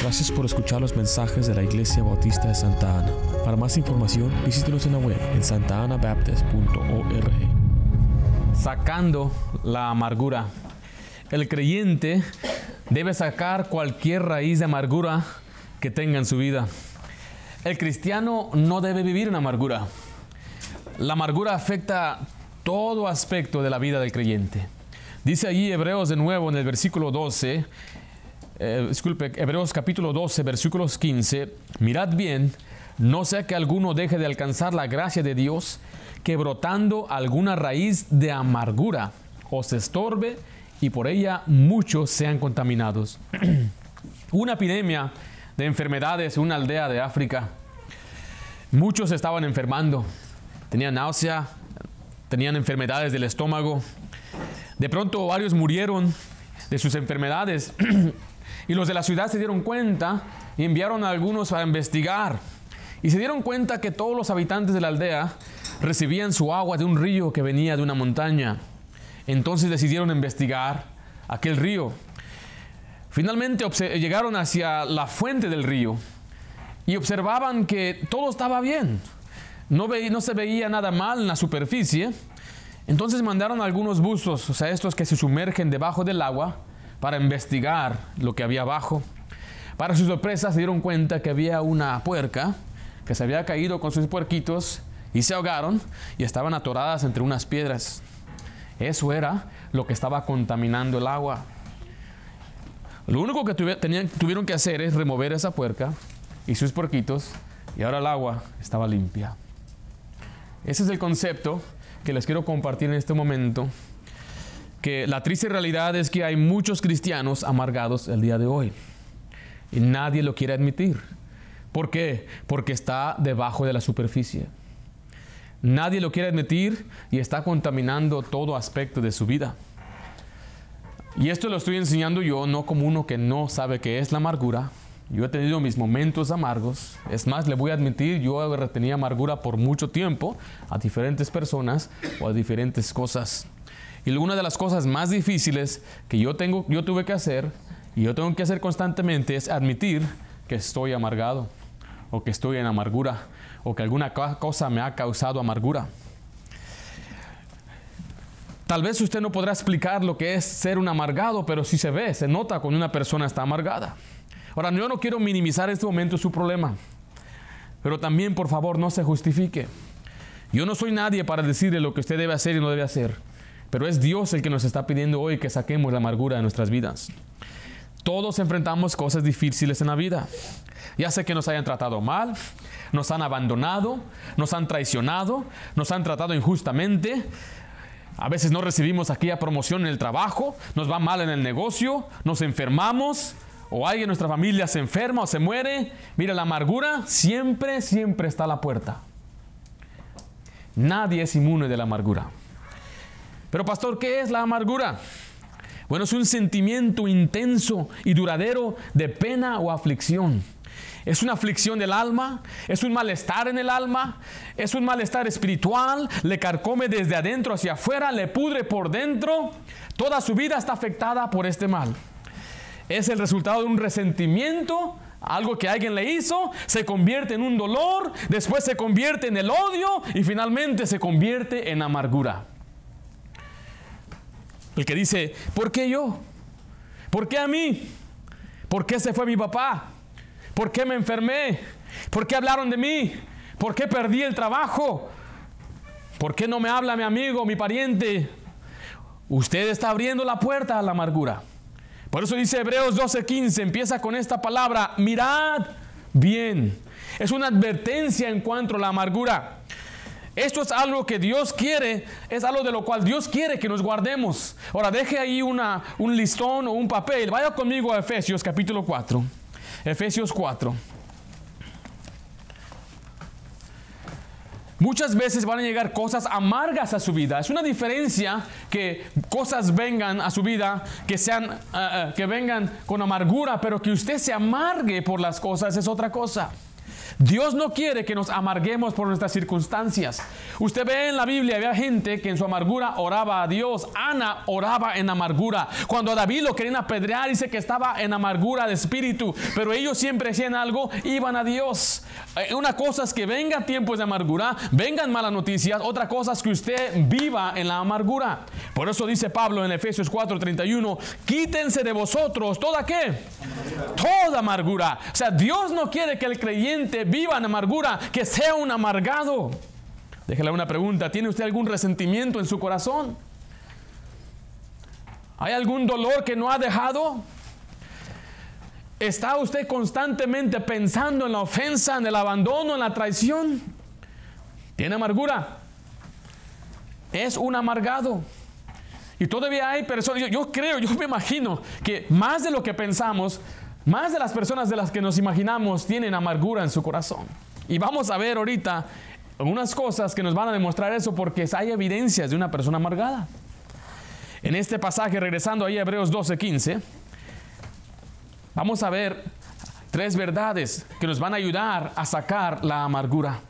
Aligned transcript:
Gracias 0.00 0.30
por 0.30 0.46
escuchar 0.46 0.80
los 0.80 0.94
mensajes 0.94 1.48
de 1.48 1.54
la 1.56 1.64
Iglesia 1.64 2.04
Bautista 2.04 2.46
de 2.46 2.54
Santa 2.54 3.00
Ana. 3.00 3.10
Para 3.44 3.56
más 3.56 3.76
información, 3.76 4.32
visítenos 4.46 4.86
en 4.86 4.92
la 4.92 4.98
web 4.98 5.18
en 5.34 5.42
santaanabaptist.org. 5.42 7.32
Sacando 8.54 9.32
la 9.64 9.90
amargura. 9.90 10.46
El 11.32 11.48
creyente 11.48 12.22
debe 12.90 13.12
sacar 13.12 13.68
cualquier 13.70 14.22
raíz 14.22 14.60
de 14.60 14.66
amargura 14.66 15.24
que 15.80 15.90
tenga 15.90 16.18
en 16.18 16.26
su 16.26 16.38
vida. 16.38 16.68
El 17.64 17.76
cristiano 17.76 18.50
no 18.54 18.80
debe 18.80 19.02
vivir 19.02 19.26
en 19.26 19.34
amargura. 19.34 19.88
La 20.98 21.14
amargura 21.14 21.56
afecta 21.56 22.20
todo 22.62 23.08
aspecto 23.08 23.64
de 23.64 23.70
la 23.70 23.80
vida 23.80 23.98
del 23.98 24.12
creyente. 24.12 24.64
Dice 25.24 25.48
allí 25.48 25.72
Hebreos 25.72 26.08
de 26.08 26.14
nuevo 26.14 26.50
en 26.50 26.56
el 26.56 26.64
versículo 26.64 27.10
12, 27.10 27.64
eh, 28.58 28.86
disculpe, 28.88 29.32
Hebreos 29.36 29.72
capítulo 29.72 30.12
12, 30.12 30.42
versículos 30.42 30.98
15, 30.98 31.54
mirad 31.78 32.14
bien, 32.14 32.52
no 32.98 33.24
sea 33.24 33.46
que 33.46 33.54
alguno 33.54 33.94
deje 33.94 34.18
de 34.18 34.26
alcanzar 34.26 34.74
la 34.74 34.86
gracia 34.86 35.22
de 35.22 35.34
Dios, 35.34 35.78
que 36.24 36.36
brotando 36.36 37.06
alguna 37.08 37.54
raíz 37.54 38.06
de 38.10 38.32
amargura 38.32 39.12
os 39.50 39.72
estorbe 39.72 40.36
y 40.80 40.90
por 40.90 41.06
ella 41.06 41.42
muchos 41.46 42.10
sean 42.10 42.38
contaminados. 42.38 43.18
una 44.32 44.54
epidemia 44.54 45.12
de 45.56 45.64
enfermedades 45.64 46.36
en 46.36 46.42
una 46.42 46.56
aldea 46.56 46.88
de 46.88 47.00
África. 47.00 47.48
Muchos 48.70 49.12
estaban 49.12 49.44
enfermando, 49.44 50.04
tenían 50.68 50.94
náusea, 50.94 51.48
tenían 52.28 52.56
enfermedades 52.56 53.12
del 53.12 53.24
estómago. 53.24 53.82
De 54.78 54.88
pronto 54.88 55.26
varios 55.26 55.54
murieron 55.54 56.12
de 56.70 56.78
sus 56.78 56.94
enfermedades 56.94 57.72
y 58.68 58.74
los 58.74 58.86
de 58.86 58.94
la 58.94 59.02
ciudad 59.02 59.28
se 59.28 59.38
dieron 59.38 59.62
cuenta 59.62 60.22
y 60.56 60.64
enviaron 60.64 61.02
a 61.02 61.10
algunos 61.10 61.52
a 61.52 61.62
investigar. 61.62 62.38
Y 63.02 63.10
se 63.10 63.18
dieron 63.18 63.42
cuenta 63.42 63.80
que 63.80 63.90
todos 63.90 64.16
los 64.16 64.28
habitantes 64.30 64.74
de 64.74 64.80
la 64.80 64.88
aldea 64.88 65.32
recibían 65.80 66.32
su 66.32 66.52
agua 66.52 66.76
de 66.76 66.84
un 66.84 67.00
río 67.00 67.32
que 67.32 67.42
venía 67.42 67.76
de 67.76 67.82
una 67.82 67.94
montaña. 67.94 68.58
Entonces 69.26 69.70
decidieron 69.70 70.10
investigar 70.10 70.84
aquel 71.28 71.56
río. 71.56 71.92
Finalmente 73.10 73.64
llegaron 73.98 74.36
hacia 74.36 74.84
la 74.84 75.06
fuente 75.06 75.48
del 75.48 75.64
río 75.64 75.96
y 76.86 76.96
observaban 76.96 77.66
que 77.66 78.06
todo 78.10 78.28
estaba 78.30 78.60
bien. 78.60 79.00
No, 79.70 79.88
no 79.88 80.20
se 80.20 80.34
veía 80.34 80.68
nada 80.68 80.90
mal 80.90 81.20
en 81.20 81.26
la 81.26 81.36
superficie. 81.36 82.10
Entonces 82.86 83.22
mandaron 83.22 83.60
algunos 83.60 84.00
buzos, 84.00 84.48
o 84.48 84.54
sea, 84.54 84.70
estos 84.70 84.94
que 84.94 85.04
se 85.04 85.14
sumergen 85.14 85.68
debajo 85.68 86.04
del 86.04 86.22
agua, 86.22 86.56
para 87.00 87.18
investigar 87.18 87.98
lo 88.16 88.34
que 88.34 88.42
había 88.42 88.62
abajo. 88.62 89.02
Para 89.76 89.94
su 89.94 90.06
sorpresa 90.06 90.50
se 90.50 90.58
dieron 90.58 90.80
cuenta 90.80 91.22
que 91.22 91.30
había 91.30 91.62
una 91.62 92.02
puerca 92.04 92.54
que 93.04 93.14
se 93.14 93.24
había 93.24 93.44
caído 93.46 93.80
con 93.80 93.92
sus 93.92 94.06
puerquitos 94.06 94.82
y 95.14 95.22
se 95.22 95.34
ahogaron 95.34 95.80
y 96.18 96.24
estaban 96.24 96.52
atoradas 96.52 97.04
entre 97.04 97.22
unas 97.22 97.46
piedras. 97.46 98.02
Eso 98.78 99.12
era 99.12 99.46
lo 99.72 99.86
que 99.86 99.92
estaba 99.92 100.26
contaminando 100.26 100.98
el 100.98 101.06
agua. 101.06 101.44
Lo 103.06 103.20
único 103.20 103.44
que 103.44 103.54
tuvieron 103.54 104.44
que 104.44 104.52
hacer 104.52 104.82
es 104.82 104.94
remover 104.94 105.32
esa 105.32 105.52
puerca 105.52 105.92
y 106.46 106.54
sus 106.54 106.72
puerquitos 106.72 107.30
y 107.76 107.82
ahora 107.82 107.98
el 107.98 108.06
agua 108.06 108.42
estaba 108.60 108.86
limpia. 108.86 109.34
Ese 110.64 110.82
es 110.82 110.90
el 110.90 110.98
concepto 110.98 111.62
que 112.04 112.12
les 112.12 112.26
quiero 112.26 112.44
compartir 112.44 112.90
en 112.90 112.96
este 112.96 113.14
momento, 113.14 113.68
que 114.80 115.06
la 115.06 115.22
triste 115.22 115.48
realidad 115.48 115.96
es 115.96 116.10
que 116.10 116.24
hay 116.24 116.36
muchos 116.36 116.80
cristianos 116.80 117.44
amargados 117.44 118.08
el 118.08 118.20
día 118.20 118.38
de 118.38 118.46
hoy 118.46 118.72
y 119.72 119.80
nadie 119.80 120.22
lo 120.22 120.34
quiere 120.34 120.54
admitir. 120.54 120.98
¿Por 121.72 121.90
qué? 121.90 122.26
Porque 122.46 122.72
está 122.72 123.16
debajo 123.18 123.66
de 123.66 123.72
la 123.72 123.80
superficie. 123.80 124.46
Nadie 125.60 126.00
lo 126.00 126.12
quiere 126.12 126.28
admitir 126.28 126.86
y 127.10 127.18
está 127.18 127.42
contaminando 127.42 128.22
todo 128.22 128.56
aspecto 128.56 129.00
de 129.00 129.12
su 129.12 129.26
vida. 129.26 129.56
Y 131.16 131.30
esto 131.30 131.48
lo 131.48 131.56
estoy 131.56 131.76
enseñando 131.76 132.22
yo 132.22 132.46
no 132.46 132.64
como 132.64 132.86
uno 132.86 133.06
que 133.06 133.18
no 133.18 133.48
sabe 133.48 133.80
qué 133.80 133.98
es 133.98 134.12
la 134.12 134.18
amargura, 134.18 134.70
yo 135.10 135.24
he 135.24 135.28
tenido 135.28 135.58
mis 135.58 135.78
momentos 135.78 136.30
amargos. 136.30 136.98
Es 137.10 137.26
más, 137.26 137.48
le 137.48 137.54
voy 137.54 137.70
a 137.70 137.74
admitir, 137.74 138.20
yo 138.20 138.68
tenía 138.68 138.94
amargura 138.94 139.40
por 139.40 139.56
mucho 139.56 139.88
tiempo 139.88 140.36
a 140.68 140.78
diferentes 140.78 141.30
personas 141.30 141.90
o 142.20 142.28
a 142.28 142.32
diferentes 142.32 142.92
cosas. 142.92 143.46
Y 144.08 144.16
una 144.16 144.34
de 144.36 144.42
las 144.42 144.56
cosas 144.56 144.86
más 144.86 145.10
difíciles 145.10 145.82
que 146.08 146.18
yo, 146.18 146.34
tengo, 146.34 146.64
yo 146.66 146.82
tuve 146.82 147.04
que 147.04 147.12
hacer 147.12 147.52
y 147.94 148.04
yo 148.04 148.14
tengo 148.14 148.34
que 148.34 148.42
hacer 148.42 148.58
constantemente 148.58 149.36
es 149.36 149.50
admitir 149.50 150.00
que 150.48 150.54
estoy 150.54 150.94
amargado 150.94 151.50
o 152.10 152.24
que 152.24 152.30
estoy 152.30 152.56
en 152.56 152.64
amargura 152.64 153.26
o 153.64 153.74
que 153.74 153.82
alguna 153.82 154.14
cosa 154.14 154.70
me 154.70 154.80
ha 154.80 154.94
causado 154.94 155.38
amargura. 155.38 155.88
Tal 158.66 158.82
vez 158.82 158.98
usted 159.02 159.20
no 159.20 159.30
podrá 159.30 159.52
explicar 159.52 160.02
lo 160.02 160.16
que 160.16 160.32
es 160.32 160.44
ser 160.46 160.78
un 160.78 160.88
amargado, 160.88 161.44
pero 161.44 161.62
sí 161.62 161.76
se 161.76 161.90
ve, 161.90 162.14
se 162.14 162.26
nota 162.26 162.60
cuando 162.60 162.78
una 162.78 162.90
persona 162.90 163.26
está 163.26 163.42
amargada. 163.42 163.94
Ahora, 164.56 164.70
yo 164.70 164.88
no 164.88 164.98
quiero 165.00 165.20
minimizar 165.20 165.68
en 165.68 165.74
este 165.74 165.84
momento 165.84 166.16
su 166.16 166.32
problema, 166.32 166.76
pero 167.82 168.00
también, 168.00 168.34
por 168.34 168.48
favor, 168.48 168.78
no 168.78 168.88
se 168.88 169.02
justifique. 169.02 169.66
Yo 170.50 170.64
no 170.64 170.74
soy 170.74 170.92
nadie 170.92 171.24
para 171.24 171.42
decirle 171.42 171.78
lo 171.78 171.92
que 171.92 172.00
usted 172.00 172.16
debe 172.16 172.32
hacer 172.32 172.56
y 172.56 172.60
no 172.60 172.70
debe 172.70 172.80
hacer, 172.80 173.28
pero 173.70 173.86
es 173.86 174.00
Dios 174.00 174.32
el 174.32 174.42
que 174.42 174.50
nos 174.50 174.64
está 174.64 174.86
pidiendo 174.86 175.20
hoy 175.20 175.38
que 175.38 175.50
saquemos 175.50 175.92
la 175.92 175.98
amargura 175.98 176.36
de 176.36 176.42
nuestras 176.42 176.70
vidas. 176.70 177.10
Todos 178.02 178.38
enfrentamos 178.38 178.96
cosas 178.96 179.22
difíciles 179.22 179.80
en 179.80 179.88
la 179.88 179.94
vida. 179.94 180.28
Ya 180.96 181.10
sé 181.10 181.24
que 181.24 181.34
nos 181.34 181.46
hayan 181.48 181.64
tratado 181.64 182.00
mal, 182.00 182.34
nos 182.92 183.10
han 183.10 183.22
abandonado, 183.22 184.00
nos 184.36 184.52
han 184.52 184.66
traicionado, 184.66 185.44
nos 185.76 185.92
han 185.92 186.02
tratado 186.02 186.34
injustamente. 186.34 187.24
A 188.16 188.28
veces 188.28 188.50
no 188.50 188.62
recibimos 188.62 189.10
aquella 189.10 189.38
promoción 189.38 189.82
en 189.82 189.88
el 189.88 189.98
trabajo, 189.98 190.56
nos 190.74 190.90
va 190.90 190.98
mal 190.98 191.20
en 191.20 191.28
el 191.28 191.42
negocio, 191.42 192.06
nos 192.24 192.42
enfermamos, 192.42 193.34
o 193.70 193.86
alguien 193.86 194.04
en 194.04 194.08
nuestra 194.08 194.28
familia 194.28 194.66
se 194.66 194.78
enferma 194.78 195.22
o 195.22 195.26
se 195.26 195.38
muere, 195.38 195.92
mira, 196.16 196.34
la 196.34 196.42
amargura 196.42 197.02
siempre, 197.06 197.82
siempre 197.82 198.26
está 198.26 198.44
a 198.44 198.48
la 198.48 198.60
puerta. 198.60 199.02
Nadie 200.74 201.22
es 201.22 201.36
inmune 201.36 201.68
de 201.68 201.76
la 201.76 201.82
amargura. 201.82 202.30
Pero 203.50 203.64
pastor, 203.64 203.98
¿qué 203.98 204.20
es 204.20 204.30
la 204.30 204.42
amargura? 204.42 204.98
Bueno, 205.88 206.04
es 206.04 206.12
un 206.12 206.26
sentimiento 206.26 207.08
intenso 207.08 207.88
y 208.04 208.14
duradero 208.14 208.76
de 208.94 209.08
pena 209.08 209.58
o 209.58 209.70
aflicción. 209.70 210.42
Es 211.06 211.22
una 211.22 211.32
aflicción 211.32 211.78
del 211.78 211.92
alma, 211.92 212.42
es 212.66 212.82
un 212.82 212.92
malestar 212.92 213.48
en 213.48 213.58
el 213.58 213.70
alma, 213.70 214.20
es 214.56 214.74
un 214.74 214.84
malestar 214.84 215.26
espiritual, 215.26 216.08
le 216.22 216.38
carcome 216.38 216.88
desde 216.88 217.16
adentro 217.16 217.54
hacia 217.54 217.72
afuera, 217.72 218.12
le 218.12 218.28
pudre 218.28 218.64
por 218.64 218.90
dentro. 218.90 219.50
Toda 219.96 220.20
su 220.20 220.34
vida 220.34 220.58
está 220.58 220.74
afectada 220.74 221.30
por 221.30 221.46
este 221.46 221.66
mal 221.66 221.94
es 222.88 223.08
el 223.08 223.18
resultado 223.18 223.60
de 223.60 223.66
un 223.66 223.76
resentimiento, 223.76 224.96
algo 225.20 225.58
que 225.58 225.68
alguien 225.68 225.94
le 225.94 226.10
hizo, 226.10 226.50
se 226.66 226.84
convierte 226.84 227.34
en 227.34 227.42
un 227.42 227.58
dolor, 227.58 228.12
después 228.28 228.64
se 228.64 228.76
convierte 228.76 229.28
en 229.28 229.36
el 229.36 229.50
odio 229.50 230.02
y 230.14 230.22
finalmente 230.24 230.86
se 230.86 230.98
convierte 230.98 231.70
en 231.70 231.82
amargura. 231.82 232.46
El 234.78 234.84
que 234.84 234.94
dice, 234.94 235.34
¿por 235.54 235.72
qué 235.72 235.90
yo? 235.90 236.20
¿Por 237.10 237.26
qué 237.26 237.36
a 237.36 237.48
mí? 237.48 237.88
¿Por 238.68 238.86
qué 238.86 239.00
se 239.00 239.12
fue 239.12 239.26
mi 239.26 239.36
papá? 239.36 239.86
¿Por 240.54 240.70
qué 240.70 240.84
me 240.84 240.94
enfermé? 240.94 241.58
¿Por 242.10 242.28
qué 242.28 242.36
hablaron 242.36 242.70
de 242.70 242.76
mí? 242.76 243.12
¿Por 243.58 243.74
qué 243.74 243.88
perdí 243.88 244.22
el 244.22 244.36
trabajo? 244.36 245.10
¿Por 246.20 246.36
qué 246.36 246.46
no 246.46 246.60
me 246.60 246.68
habla 246.68 246.94
mi 246.94 247.02
amigo, 247.02 247.44
mi 247.44 247.56
pariente? 247.56 248.30
Usted 249.28 249.68
está 249.68 249.90
abriendo 249.90 250.24
la 250.24 250.38
puerta 250.38 250.78
a 250.78 250.82
la 250.82 250.92
amargura. 250.92 251.42
Por 252.08 252.22
eso 252.22 252.36
dice 252.36 252.60
Hebreos 252.60 252.94
12:15, 252.94 253.60
empieza 253.62 254.00
con 254.00 254.14
esta 254.14 254.40
palabra, 254.40 254.92
mirad 254.96 255.66
bien. 256.12 256.78
Es 257.18 257.32
una 257.32 257.48
advertencia 257.48 258.28
en 258.28 258.42
cuanto 258.42 258.76
a 258.76 258.78
la 258.78 258.88
amargura. 258.88 259.58
Esto 260.38 260.62
es 260.62 260.70
algo 260.70 261.04
que 261.04 261.18
Dios 261.18 261.52
quiere, 261.52 262.04
es 262.30 262.44
algo 262.44 262.62
de 262.62 262.70
lo 262.70 262.84
cual 262.84 263.02
Dios 263.02 263.26
quiere 263.26 263.58
que 263.58 263.68
nos 263.68 263.82
guardemos. 263.82 264.54
Ahora 264.72 264.88
deje 264.88 265.18
ahí 265.18 265.42
una, 265.42 265.82
un 265.98 266.16
listón 266.16 266.68
o 266.68 266.72
un 266.72 266.86
papel. 266.86 267.28
Vaya 267.28 267.50
conmigo 267.50 267.92
a 267.92 267.98
Efesios 267.98 268.40
capítulo 268.40 268.84
4. 268.84 269.20
Efesios 269.84 270.32
4. 270.32 270.72
Muchas 274.78 275.16
veces 275.16 275.44
van 275.44 275.58
a 275.58 275.62
llegar 275.62 275.92
cosas 275.92 276.24
amargas 276.30 276.94
a 276.94 277.00
su 277.00 277.12
vida. 277.12 277.40
Es 277.40 277.50
una 277.50 277.62
diferencia 277.64 278.44
que 278.70 279.08
cosas 279.28 279.74
vengan 279.74 280.20
a 280.20 280.30
su 280.30 280.44
vida 280.44 280.84
que 281.08 281.18
sean 281.18 281.58
eh, 281.74 282.12
que 282.14 282.26
vengan 282.26 282.78
con 282.86 283.02
amargura, 283.02 283.60
pero 283.60 283.82
que 283.82 283.90
usted 283.90 284.18
se 284.18 284.32
amargue 284.32 285.02
por 285.02 285.20
las 285.20 285.40
cosas 285.40 285.76
es 285.76 285.88
otra 285.88 286.12
cosa. 286.12 286.52
Dios 287.18 287.54
no 287.54 287.72
quiere 287.72 288.04
que 288.04 288.14
nos 288.14 288.30
amarguemos 288.30 288.94
por 288.94 289.06
nuestras 289.06 289.32
circunstancias. 289.32 290.20
Usted 290.58 290.84
ve 290.84 291.08
en 291.08 291.16
la 291.16 291.24
Biblia, 291.24 291.56
había 291.56 291.74
gente 291.74 292.20
que 292.20 292.30
en 292.30 292.36
su 292.36 292.44
amargura 292.44 292.94
oraba 292.96 293.42
a 293.42 293.48
Dios. 293.48 293.88
Ana 293.94 294.42
oraba 294.46 294.96
en 294.96 295.08
amargura. 295.08 295.68
Cuando 295.86 296.12
a 296.12 296.14
David 296.14 296.42
lo 296.42 296.54
querían 296.54 296.76
apedrear, 296.76 297.28
dice 297.28 297.48
que 297.48 297.58
estaba 297.58 298.00
en 298.00 298.12
amargura 298.12 298.66
de 298.66 298.74
espíritu. 298.74 299.34
Pero 299.54 299.72
ellos 299.72 299.98
siempre 299.98 300.30
hacían 300.30 300.54
algo, 300.54 300.90
iban 301.04 301.36
a 301.36 301.44
Dios. 301.44 302.02
Eh, 302.36 302.54
una 302.54 302.74
cosa 302.76 303.04
es 303.04 303.14
que 303.14 303.26
vengan 303.26 303.66
tiempos 303.66 303.98
de 303.98 304.04
amargura, 304.04 304.56
vengan 304.70 305.10
malas 305.10 305.32
noticias. 305.32 305.80
Otra 305.82 306.08
cosa 306.08 306.32
es 306.32 306.42
que 306.42 306.50
usted 306.50 306.92
viva 307.08 307.52
en 307.56 307.68
la 307.68 307.78
amargura. 307.78 308.40
Por 308.78 308.88
eso 308.88 309.06
dice 309.06 309.28
Pablo 309.28 309.64
en 309.64 309.72
Efesios 309.72 310.08
4:31, 310.08 310.96
quítense 311.26 311.82
de 311.82 311.90
vosotros 311.90 312.60
toda 312.60 312.86
qué? 312.86 313.12
Toda 313.96 314.38
amargura. 314.38 315.00
O 315.12 315.16
sea, 315.16 315.32
Dios 315.32 315.72
no 315.72 315.90
quiere 315.90 316.16
que 316.16 316.26
el 316.26 316.38
creyente 316.38 317.02
viva 317.02 317.38
en 317.38 317.44
amargura, 317.46 317.98
que 318.12 318.24
sea 318.24 318.54
un 318.54 318.70
amargado. 318.70 319.50
Déjale 320.28 320.52
una 320.52 320.68
pregunta, 320.68 321.10
¿tiene 321.10 321.28
usted 321.28 321.42
algún 321.42 321.66
resentimiento 321.66 322.38
en 322.38 322.46
su 322.46 322.60
corazón? 322.60 323.18
¿Hay 325.38 325.54
algún 325.54 325.84
dolor 325.84 326.22
que 326.22 326.36
no 326.36 326.48
ha 326.48 326.56
dejado? 326.56 327.24
¿Está 329.00 329.38
usted 329.38 329.66
constantemente 329.66 330.60
pensando 330.60 331.26
en 331.26 331.32
la 331.32 331.40
ofensa, 331.40 331.96
en 331.96 332.06
el 332.06 332.14
abandono, 332.14 332.74
en 332.74 332.80
la 332.80 332.94
traición? 332.94 333.60
¿Tiene 334.76 334.94
amargura? 334.94 335.58
Es 337.12 337.36
un 337.36 337.56
amargado. 337.56 338.22
Y 339.18 339.26
todavía 339.26 339.70
hay 339.70 339.82
personas, 339.82 340.30
yo, 340.30 340.52
creo, 340.52 340.78
yo 340.78 340.88
me 340.94 341.04
imagino 341.04 341.60
que 341.82 342.06
más 342.08 342.44
de 342.44 342.50
lo 342.50 342.62
que 342.62 342.72
pensamos, 342.72 343.40
más 343.84 344.12
de 344.12 344.18
las 344.18 344.32
personas 344.32 344.68
de 344.68 344.76
las 344.76 344.90
que 344.90 345.00
nos 345.00 345.18
imaginamos 345.18 345.86
tienen 345.86 346.14
amargura 346.14 346.62
en 346.62 346.70
su 346.70 346.82
corazón. 346.82 347.26
Y 347.68 347.78
vamos 347.78 348.10
a 348.10 348.16
ver 348.16 348.36
ahorita 348.36 348.86
algunas 349.38 349.74
cosas 349.74 350.14
que 350.14 350.22
nos 350.22 350.34
van 350.34 350.48
a 350.48 350.52
demostrar 350.52 350.92
eso 350.92 351.14
porque 351.14 351.46
hay 351.52 351.70
evidencias 351.70 352.30
de 352.30 352.36
una 352.36 352.50
persona 352.50 352.76
amargada. 352.76 353.26
En 354.42 354.54
este 354.54 354.78
pasaje, 354.78 355.18
regresando 355.18 355.64
ahí 355.64 355.78
a 355.78 355.80
Hebreos 355.80 356.12
12:15, 356.12 356.80
vamos 358.54 358.82
a 358.84 358.90
ver 358.90 359.24
tres 359.90 360.14
verdades 360.16 360.86
que 361.00 361.06
nos 361.06 361.18
van 361.18 361.34
a 361.34 361.36
ayudar 361.36 361.92
a 361.96 362.04
sacar 362.04 362.64
la 362.64 362.84
amargura. 362.84 363.40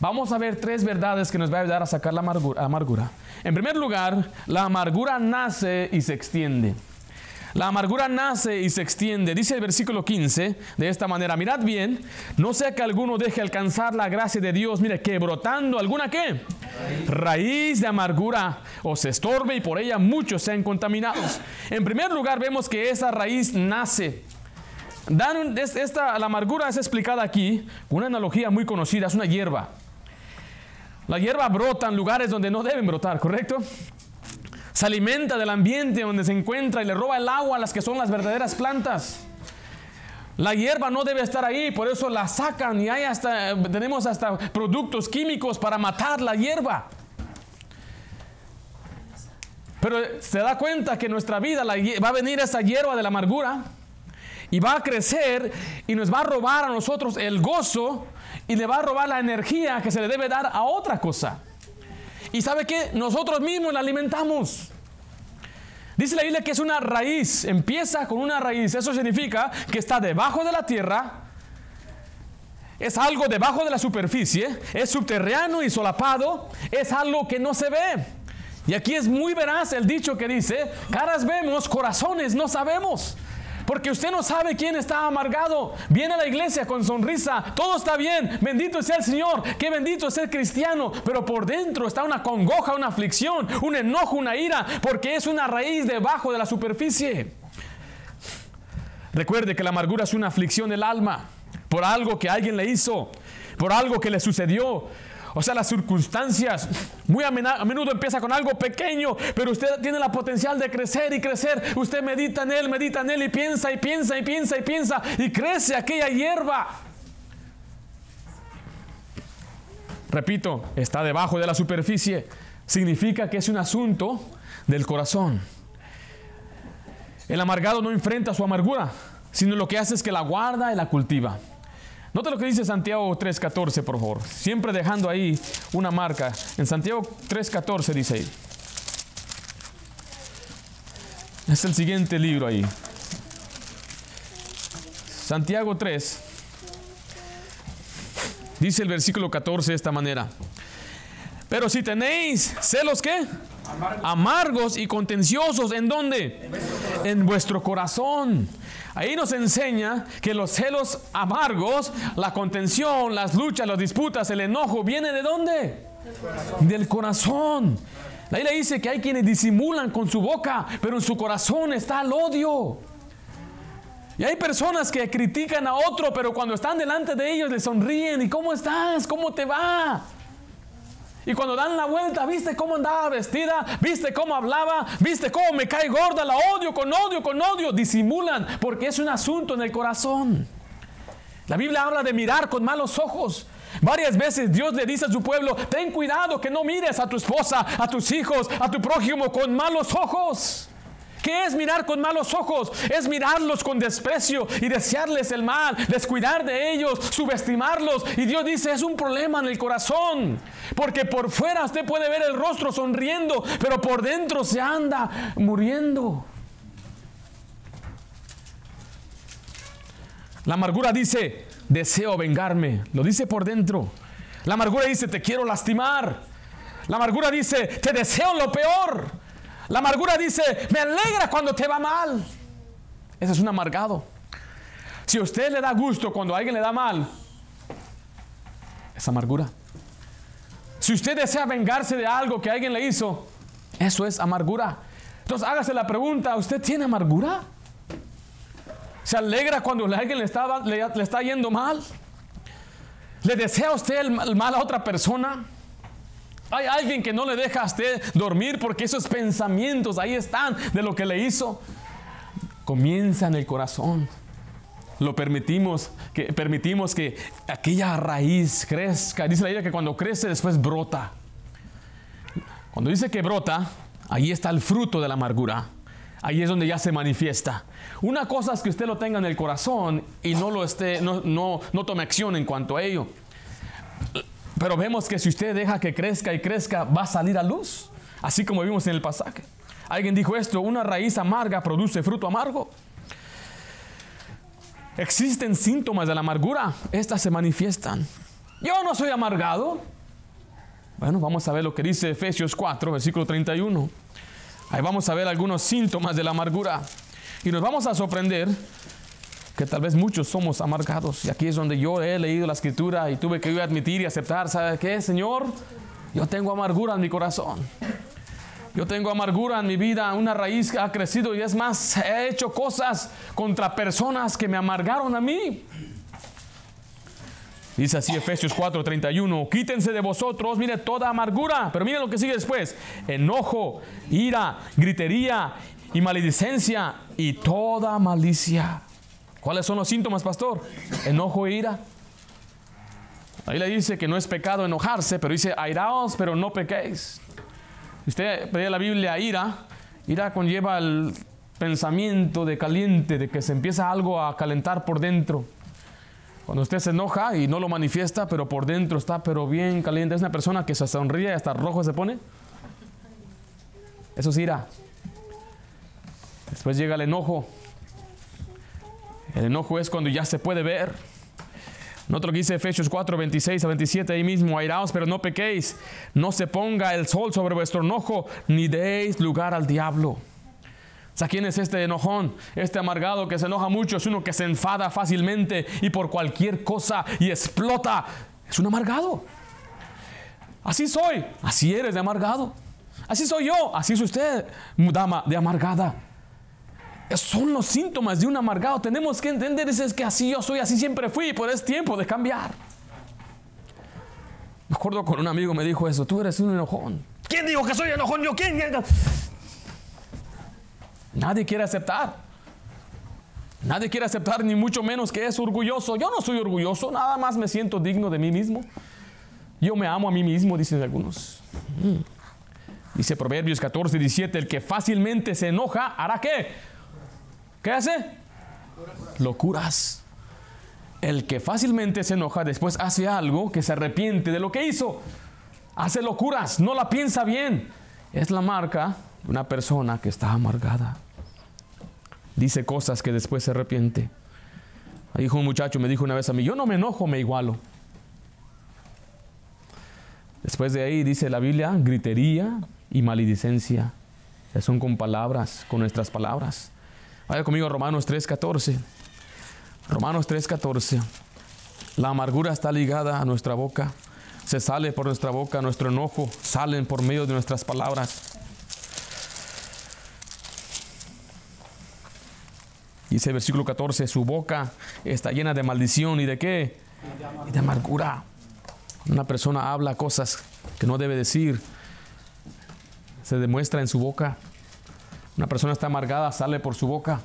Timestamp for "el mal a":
254.00-254.58